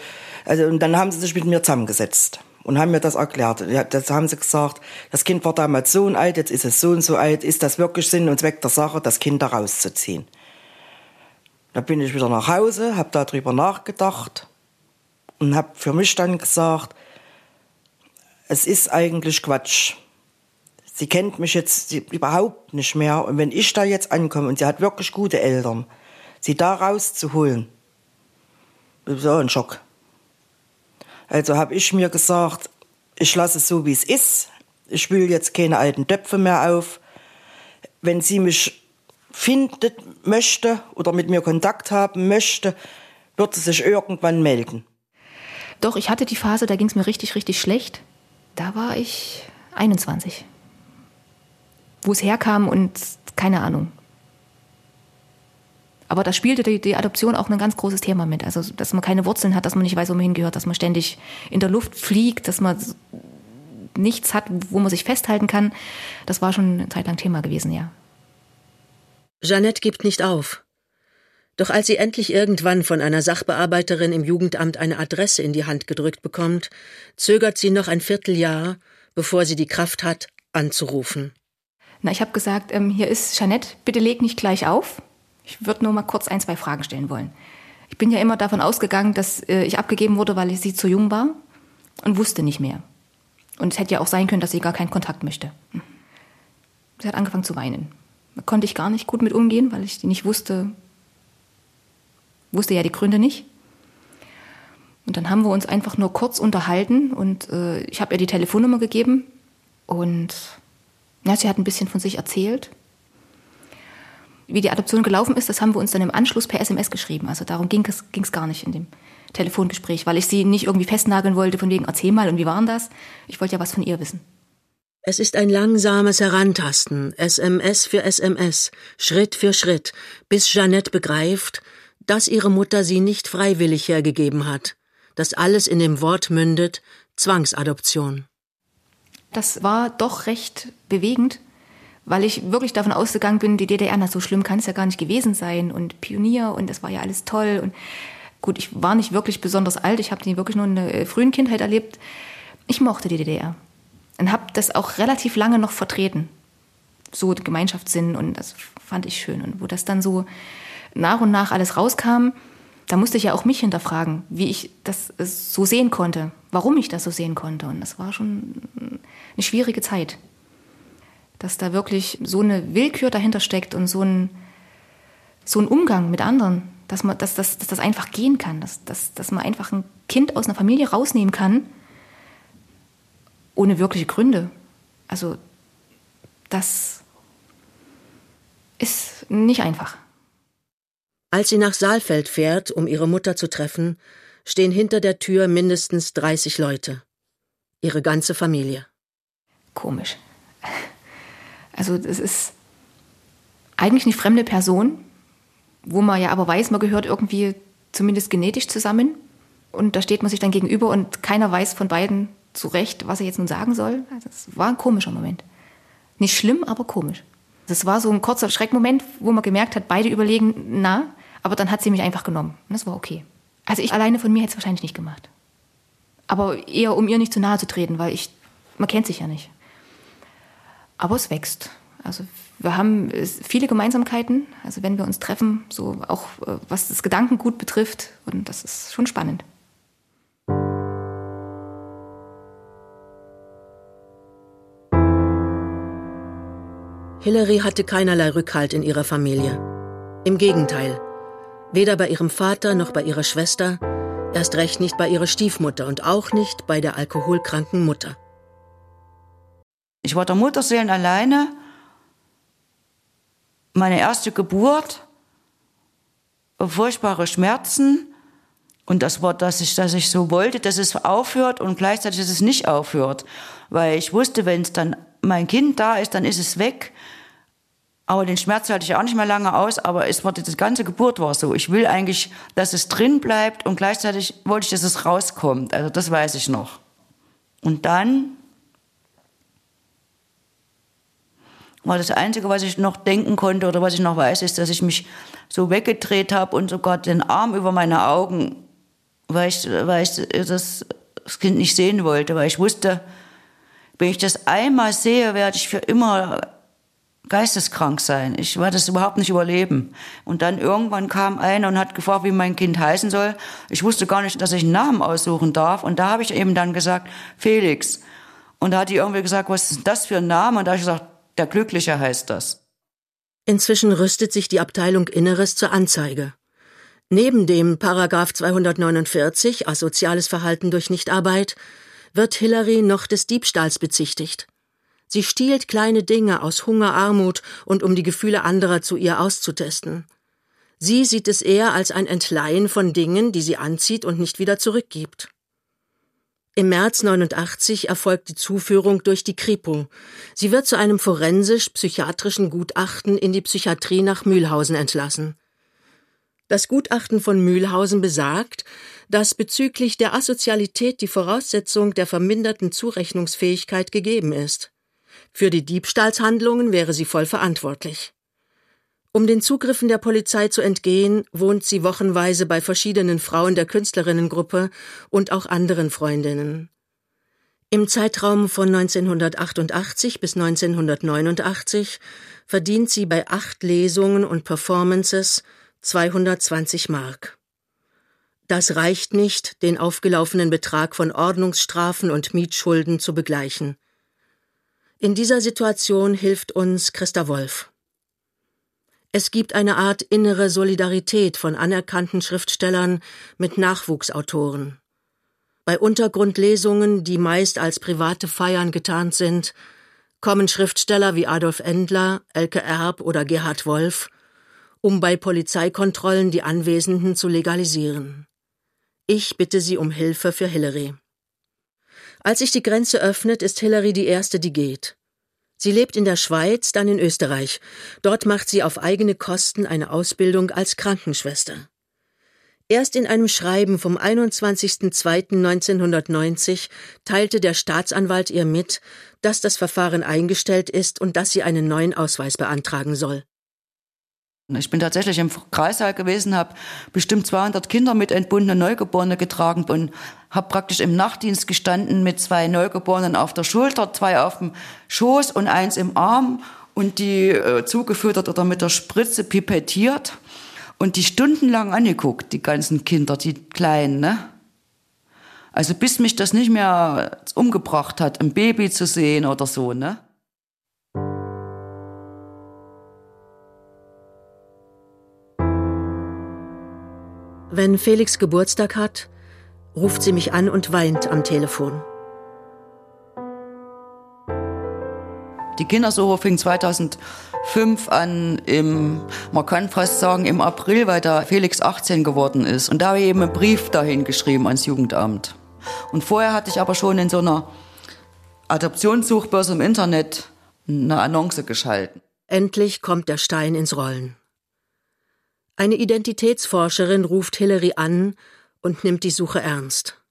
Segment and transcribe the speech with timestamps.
[0.44, 3.64] also, und dann haben sie sich mit mir zusammengesetzt und haben mir das erklärt.
[3.90, 7.02] Das haben sie gesagt, das Kind war damals so alt, jetzt ist es so und
[7.02, 7.44] so alt.
[7.44, 10.26] Ist das wirklich Sinn und Zweck der Sache, das Kind da rauszuziehen?
[11.72, 14.48] Da bin ich wieder nach Hause, habe darüber nachgedacht
[15.38, 16.96] und habe für mich dann gesagt,
[18.48, 19.94] es ist eigentlich Quatsch.
[20.92, 23.24] Sie kennt mich jetzt überhaupt nicht mehr.
[23.24, 25.86] Und wenn ich da jetzt ankomme und sie hat wirklich gute Eltern,
[26.40, 27.68] sie da rauszuholen,
[29.04, 29.80] das war ein Schock.
[31.28, 32.70] Also habe ich mir gesagt,
[33.16, 34.48] ich lasse es so, wie es ist.
[34.88, 37.00] Ich will jetzt keine alten Töpfe mehr auf.
[38.02, 38.82] Wenn sie mich
[39.30, 42.74] findet möchte oder mit mir Kontakt haben möchte,
[43.36, 44.84] wird sie sich irgendwann melden.
[45.80, 48.00] Doch, ich hatte die Phase, da ging es mir richtig, richtig schlecht.
[48.54, 50.44] Da war ich 21.
[52.02, 52.92] Wo es herkam und
[53.36, 53.92] keine Ahnung.
[56.10, 58.42] Aber da spielte die, die, Adoption auch ein ganz großes Thema mit.
[58.42, 60.74] Also, dass man keine Wurzeln hat, dass man nicht weiß, wo man hingehört, dass man
[60.74, 61.18] ständig
[61.50, 62.76] in der Luft fliegt, dass man
[63.96, 65.72] nichts hat, wo man sich festhalten kann.
[66.26, 67.92] Das war schon eine Zeit lang Thema gewesen, ja.
[69.40, 70.64] Jeannette gibt nicht auf.
[71.56, 75.86] Doch als sie endlich irgendwann von einer Sachbearbeiterin im Jugendamt eine Adresse in die Hand
[75.86, 76.70] gedrückt bekommt,
[77.14, 78.78] zögert sie noch ein Vierteljahr,
[79.14, 81.34] bevor sie die Kraft hat, anzurufen.
[82.02, 85.00] Na, ich habe gesagt, ähm, hier ist Jeannette, bitte leg nicht gleich auf.
[85.44, 87.32] Ich würde nur mal kurz ein, zwei Fragen stellen wollen.
[87.88, 90.88] Ich bin ja immer davon ausgegangen, dass äh, ich abgegeben wurde, weil ich sie zu
[90.88, 91.28] jung war
[92.04, 92.82] und wusste nicht mehr.
[93.58, 95.52] Und es hätte ja auch sein können, dass sie gar keinen Kontakt möchte.
[97.00, 97.92] Sie hat angefangen zu weinen.
[98.36, 100.70] Da konnte ich gar nicht gut mit umgehen, weil ich nicht wusste,
[102.52, 103.44] wusste ja die Gründe nicht.
[105.06, 108.26] Und dann haben wir uns einfach nur kurz unterhalten und äh, ich habe ihr die
[108.26, 109.24] Telefonnummer gegeben
[109.86, 110.34] und
[111.24, 112.70] ja, sie hat ein bisschen von sich erzählt
[114.52, 117.28] wie die Adoption gelaufen ist, das haben wir uns dann im Anschluss per SMS geschrieben.
[117.28, 118.86] Also darum ging es, ging es gar nicht in dem
[119.32, 122.66] Telefongespräch, weil ich sie nicht irgendwie festnageln wollte, von wegen, erzähl mal und wie waren
[122.66, 122.90] das?
[123.28, 124.20] Ich wollte ja was von ihr wissen.
[125.02, 129.92] Es ist ein langsames Herantasten, SMS für SMS, Schritt für Schritt,
[130.28, 131.62] bis Jeannette begreift,
[132.06, 134.76] dass ihre Mutter sie nicht freiwillig hergegeben hat,
[135.14, 136.82] dass alles in dem Wort mündet
[137.16, 138.26] Zwangsadoption.
[139.32, 141.40] Das war doch recht bewegend,
[142.04, 144.86] weil ich wirklich davon ausgegangen bin, die DDR, na so schlimm kann es ja gar
[144.86, 147.74] nicht gewesen sein und Pionier und das war ja alles toll und
[148.40, 151.06] gut, ich war nicht wirklich besonders alt, ich habe die wirklich nur in der äh,
[151.06, 151.98] frühen Kindheit erlebt.
[152.66, 153.54] Ich mochte die DDR
[154.18, 156.28] und habe das auch relativ lange noch vertreten,
[157.12, 160.24] so Gemeinschaftssinn und das fand ich schön und wo das dann so
[160.94, 162.30] nach und nach alles rauskam,
[162.88, 166.88] da musste ich ja auch mich hinterfragen, wie ich das so sehen konnte, warum ich
[166.88, 168.62] das so sehen konnte und das war schon
[169.36, 170.18] eine schwierige Zeit
[171.40, 174.30] dass da wirklich so eine Willkür dahinter steckt und so ein,
[175.44, 178.84] so ein Umgang mit anderen, dass, man, dass, dass, dass das einfach gehen kann, dass,
[178.84, 181.66] dass, dass man einfach ein Kind aus einer Familie rausnehmen kann,
[183.54, 184.50] ohne wirkliche Gründe.
[185.08, 185.38] Also
[186.50, 187.00] das
[188.78, 189.96] ist nicht einfach.
[191.30, 193.98] Als sie nach Saalfeld fährt, um ihre Mutter zu treffen,
[194.44, 197.02] stehen hinter der Tür mindestens 30 Leute.
[197.80, 198.86] Ihre ganze Familie.
[199.72, 200.18] Komisch.
[201.80, 202.52] Also das ist
[203.78, 204.98] eigentlich eine fremde Person,
[205.82, 207.54] wo man ja aber weiß, man gehört irgendwie
[207.92, 209.14] zumindest genetisch zusammen.
[209.72, 213.26] Und da steht man sich dann gegenüber und keiner weiß von beiden zurecht, was er
[213.26, 214.00] jetzt nun sagen soll.
[214.12, 215.42] Also es war ein komischer Moment.
[216.18, 217.24] Nicht schlimm, aber komisch.
[217.66, 221.06] Das war so ein kurzer Schreckmoment, wo man gemerkt hat, beide überlegen, na,
[221.42, 222.58] aber dann hat sie mich einfach genommen.
[222.68, 223.24] Und das war okay.
[223.64, 225.30] Also ich alleine von mir hätte es wahrscheinlich nicht gemacht.
[226.26, 228.28] Aber eher, um ihr nicht zu nahe zu treten, weil ich,
[228.76, 229.48] man kennt sich ja nicht.
[231.00, 231.70] Aber es wächst.
[232.04, 232.24] Also
[232.58, 233.10] wir haben
[233.42, 238.10] viele Gemeinsamkeiten, also wenn wir uns treffen, so auch äh, was das Gedankengut betrifft.
[238.26, 239.42] Und das ist schon spannend.
[247.22, 249.58] Hillary hatte keinerlei Rückhalt in ihrer Familie.
[250.24, 251.00] Im Gegenteil,
[251.72, 253.78] weder bei ihrem Vater noch bei ihrer Schwester,
[254.34, 258.16] erst recht nicht bei ihrer Stiefmutter und auch nicht bei der alkoholkranken Mutter.
[260.02, 261.48] Ich war der Mutterseelen alleine.
[263.72, 265.06] Meine erste Geburt,
[266.58, 268.06] furchtbare Schmerzen.
[268.86, 272.28] Und das war, dass ich, dass ich so wollte, dass es aufhört und gleichzeitig, dass
[272.28, 273.24] es nicht aufhört.
[273.68, 276.92] Weil ich wusste, wenn es dann mein Kind da ist, dann ist es weg.
[278.06, 280.82] Aber den Schmerz halte ich auch nicht mehr lange aus, aber es war, die ganze
[280.82, 281.54] Geburt war so.
[281.54, 285.72] Ich will eigentlich, dass es drin bleibt und gleichzeitig wollte ich, dass es rauskommt.
[285.72, 286.80] Also das weiß ich noch.
[287.62, 288.36] Und dann
[291.84, 294.68] war das Einzige, was ich noch denken konnte oder was ich noch weiß, ist, dass
[294.68, 295.06] ich mich
[295.48, 298.64] so weggedreht habe und sogar den Arm über meine Augen,
[299.28, 300.84] weil ich, weil ich das,
[301.24, 303.00] das Kind nicht sehen wollte, weil ich wusste,
[303.98, 306.40] wenn ich das einmal sehe, werde ich für immer
[307.28, 308.34] geisteskrank sein.
[308.38, 309.94] Ich werde das überhaupt nicht überleben.
[310.24, 313.36] Und dann irgendwann kam einer und hat gefragt, wie mein Kind heißen soll.
[313.68, 315.84] Ich wusste gar nicht, dass ich einen Namen aussuchen darf.
[315.84, 318.00] Und da habe ich eben dann gesagt, Felix.
[318.58, 320.58] Und da hat die irgendwie gesagt, was ist das für ein Name?
[320.58, 321.04] Und da habe ich gesagt,
[321.38, 322.66] der Glückliche heißt das.
[323.46, 326.34] Inzwischen rüstet sich die Abteilung Inneres zur Anzeige.
[327.08, 331.56] Neben dem Paragraph 249 asoziales Verhalten durch Nichtarbeit
[332.12, 334.46] wird Hillary noch des Diebstahls bezichtigt.
[335.08, 340.06] Sie stiehlt kleine Dinge aus Hunger, Armut und um die Gefühle anderer zu ihr auszutesten.
[340.78, 344.58] Sie sieht es eher als ein Entleihen von Dingen, die sie anzieht und nicht wieder
[344.58, 345.28] zurückgibt.
[346.60, 349.86] Im März 89 erfolgt die Zuführung durch die Kripo.
[350.34, 355.38] Sie wird zu einem forensisch-psychiatrischen Gutachten in die Psychiatrie nach Mühlhausen entlassen.
[356.48, 358.66] Das Gutachten von Mühlhausen besagt,
[359.08, 364.70] dass bezüglich der Asozialität die Voraussetzung der verminderten Zurechnungsfähigkeit gegeben ist.
[365.32, 368.12] Für die Diebstahlshandlungen wäre sie voll verantwortlich.
[369.12, 374.70] Um den Zugriffen der Polizei zu entgehen, wohnt sie wochenweise bei verschiedenen Frauen der Künstlerinnengruppe
[375.10, 376.70] und auch anderen Freundinnen.
[377.70, 381.98] Im Zeitraum von 1988 bis 1989
[382.46, 385.42] verdient sie bei acht Lesungen und Performances
[385.80, 387.38] 220 Mark.
[388.46, 393.76] Das reicht nicht, den aufgelaufenen Betrag von Ordnungsstrafen und Mietschulden zu begleichen.
[394.98, 397.70] In dieser Situation hilft uns Christa Wolf.
[399.12, 403.00] Es gibt eine Art innere Solidarität von anerkannten Schriftstellern
[403.38, 404.78] mit Nachwuchsautoren.
[405.64, 409.52] Bei Untergrundlesungen, die meist als private Feiern getarnt sind,
[410.20, 414.10] kommen Schriftsteller wie Adolf Endler, Elke Erb oder Gerhard Wolf,
[414.80, 418.26] um bei Polizeikontrollen die Anwesenden zu legalisieren.
[419.08, 420.94] Ich bitte Sie um Hilfe für Hillary.
[422.22, 424.96] Als sich die Grenze öffnet, ist Hillary die erste, die geht.
[425.62, 427.60] Sie lebt in der Schweiz, dann in Österreich.
[428.00, 431.68] Dort macht sie auf eigene Kosten eine Ausbildung als Krankenschwester.
[432.68, 436.70] Erst in einem Schreiben vom 21.02.1990
[437.04, 438.80] teilte der Staatsanwalt ihr mit,
[439.20, 443.24] dass das Verfahren eingestellt ist und dass sie einen neuen Ausweis beantragen soll.
[444.56, 446.54] Ich bin tatsächlich im Kreissaal gewesen, habe
[446.92, 449.90] bestimmt 200 Kinder mit entbundenen Neugeborenen getragen und
[450.30, 454.52] habe praktisch im Nachtdienst gestanden mit zwei Neugeborenen auf der Schulter, zwei auf dem
[454.88, 456.42] Schoß und eins im Arm
[456.74, 460.18] und die äh, zugefüttert oder mit der Spritze pipettiert
[460.78, 464.18] und die stundenlang angeguckt, die ganzen Kinder, die Kleinen, ne?
[465.52, 469.98] Also bis mich das nicht mehr umgebracht hat, ein Baby zu sehen oder so, ne?
[477.52, 479.08] Wenn Felix Geburtstag hat,
[479.74, 481.82] ruft sie mich an und weint am Telefon.
[485.58, 489.00] Die Kindersuche fing 2005 an, im,
[489.32, 492.68] man kann fast sagen im April, weil da Felix 18 geworden ist.
[492.68, 495.34] Und da habe ich eben einen Brief dahin geschrieben ans Jugendamt.
[495.90, 497.48] Und vorher hatte ich aber schon in so einer
[498.46, 500.28] Adoptionssuchbörse im Internet
[500.68, 502.00] eine Annonce geschalten.
[502.28, 504.16] Endlich kommt der Stein ins Rollen.
[505.60, 508.16] Eine Identitätsforscherin ruft Hillary an
[508.62, 510.02] und nimmt die Suche ernst.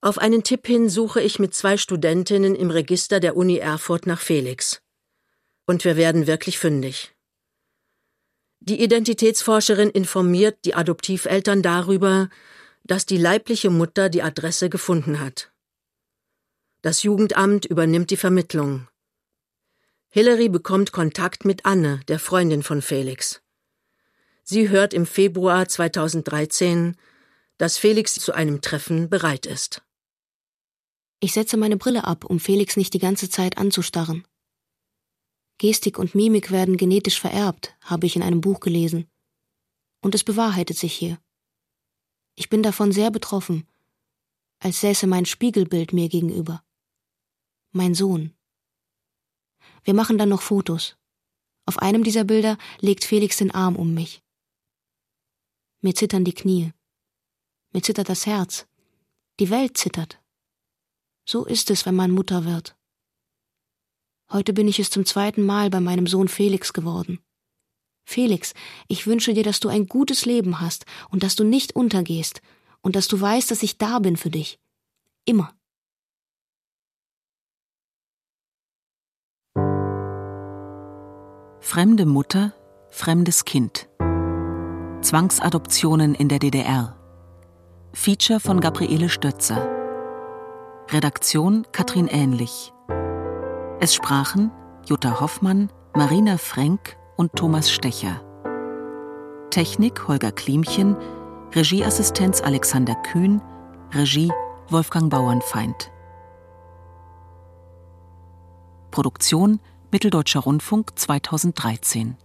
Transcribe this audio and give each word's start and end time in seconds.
Auf 0.00 0.18
einen 0.18 0.42
Tipp 0.42 0.66
hin 0.66 0.88
suche 0.88 1.20
ich 1.20 1.38
mit 1.38 1.54
zwei 1.54 1.76
Studentinnen 1.76 2.56
im 2.56 2.72
Register 2.72 3.20
der 3.20 3.36
Uni 3.36 3.58
Erfurt 3.58 4.04
nach 4.04 4.20
Felix. 4.20 4.82
Und 5.64 5.84
wir 5.84 5.96
werden 5.96 6.26
wirklich 6.26 6.58
fündig. 6.58 7.14
Die 8.58 8.82
Identitätsforscherin 8.82 9.90
informiert 9.90 10.58
die 10.64 10.74
Adoptiveltern 10.74 11.62
darüber, 11.62 12.28
dass 12.82 13.06
die 13.06 13.18
leibliche 13.18 13.70
Mutter 13.70 14.08
die 14.08 14.24
Adresse 14.24 14.68
gefunden 14.68 15.20
hat. 15.20 15.52
Das 16.80 17.04
Jugendamt 17.04 17.64
übernimmt 17.64 18.10
die 18.10 18.16
Vermittlung. 18.16 18.88
Hillary 20.08 20.48
bekommt 20.48 20.90
Kontakt 20.90 21.44
mit 21.44 21.64
Anne, 21.64 22.00
der 22.08 22.18
Freundin 22.18 22.64
von 22.64 22.82
Felix. 22.82 23.40
Sie 24.44 24.68
hört 24.68 24.92
im 24.92 25.06
Februar 25.06 25.68
2013, 25.68 26.96
dass 27.58 27.78
Felix 27.78 28.14
zu 28.14 28.32
einem 28.32 28.60
Treffen 28.60 29.08
bereit 29.08 29.46
ist. 29.46 29.82
Ich 31.20 31.32
setze 31.32 31.56
meine 31.56 31.76
Brille 31.76 32.04
ab, 32.04 32.24
um 32.24 32.40
Felix 32.40 32.76
nicht 32.76 32.92
die 32.94 32.98
ganze 32.98 33.30
Zeit 33.30 33.56
anzustarren. 33.56 34.26
Gestik 35.58 35.96
und 35.96 36.16
Mimik 36.16 36.50
werden 36.50 36.76
genetisch 36.76 37.20
vererbt, 37.20 37.76
habe 37.82 38.06
ich 38.06 38.16
in 38.16 38.22
einem 38.22 38.40
Buch 38.40 38.58
gelesen. 38.58 39.08
Und 40.00 40.16
es 40.16 40.24
bewahrheitet 40.24 40.76
sich 40.76 40.92
hier. 40.92 41.20
Ich 42.34 42.48
bin 42.48 42.64
davon 42.64 42.90
sehr 42.90 43.12
betroffen, 43.12 43.68
als 44.58 44.80
säße 44.80 45.06
mein 45.06 45.26
Spiegelbild 45.26 45.92
mir 45.92 46.08
gegenüber. 46.08 46.64
Mein 47.70 47.94
Sohn. 47.94 48.34
Wir 49.84 49.94
machen 49.94 50.18
dann 50.18 50.30
noch 50.30 50.42
Fotos. 50.42 50.96
Auf 51.66 51.78
einem 51.78 52.02
dieser 52.02 52.24
Bilder 52.24 52.58
legt 52.80 53.04
Felix 53.04 53.36
den 53.36 53.52
Arm 53.52 53.76
um 53.76 53.94
mich. 53.94 54.22
Mir 55.82 55.96
zittern 55.96 56.24
die 56.24 56.32
Knie. 56.32 56.72
Mir 57.72 57.82
zittert 57.82 58.08
das 58.08 58.24
Herz. 58.24 58.66
Die 59.40 59.50
Welt 59.50 59.76
zittert. 59.76 60.20
So 61.28 61.44
ist 61.44 61.70
es, 61.70 61.86
wenn 61.86 61.96
man 61.96 62.12
Mutter 62.12 62.44
wird. 62.44 62.76
Heute 64.30 64.52
bin 64.52 64.68
ich 64.68 64.78
es 64.78 64.90
zum 64.90 65.04
zweiten 65.04 65.44
Mal 65.44 65.70
bei 65.70 65.80
meinem 65.80 66.06
Sohn 66.06 66.28
Felix 66.28 66.72
geworden. 66.72 67.18
Felix, 68.04 68.54
ich 68.86 69.08
wünsche 69.08 69.34
dir, 69.34 69.42
dass 69.42 69.58
du 69.58 69.68
ein 69.68 69.86
gutes 69.86 70.24
Leben 70.24 70.60
hast 70.60 70.86
und 71.10 71.24
dass 71.24 71.34
du 71.34 71.42
nicht 71.42 71.74
untergehst 71.74 72.42
und 72.80 72.94
dass 72.94 73.08
du 73.08 73.20
weißt, 73.20 73.50
dass 73.50 73.64
ich 73.64 73.76
da 73.76 73.98
bin 73.98 74.16
für 74.16 74.30
dich. 74.30 74.60
Immer. 75.24 75.52
Fremde 81.60 82.06
Mutter, 82.06 82.54
fremdes 82.90 83.44
Kind. 83.44 83.88
Zwangsadoptionen 85.02 86.14
in 86.14 86.28
der 86.28 86.38
DDR. 86.38 86.96
Feature 87.92 88.38
von 88.38 88.60
Gabriele 88.60 89.08
Stötzer. 89.08 89.68
Redaktion 90.90 91.66
Katrin 91.72 92.06
Ähnlich. 92.06 92.72
Es 93.80 93.94
sprachen 93.96 94.52
Jutta 94.86 95.20
Hoffmann, 95.20 95.70
Marina 95.96 96.38
Frenk 96.38 96.96
und 97.16 97.32
Thomas 97.34 97.72
Stecher. 97.72 98.22
Technik 99.50 100.06
Holger 100.06 100.30
Klimchen, 100.30 100.96
Regieassistenz 101.52 102.40
Alexander 102.40 102.94
Kühn, 102.94 103.42
Regie 103.92 104.30
Wolfgang 104.68 105.10
Bauernfeind. 105.10 105.90
Produktion 108.92 109.58
Mitteldeutscher 109.90 110.40
Rundfunk 110.40 110.96
2013 110.96 112.16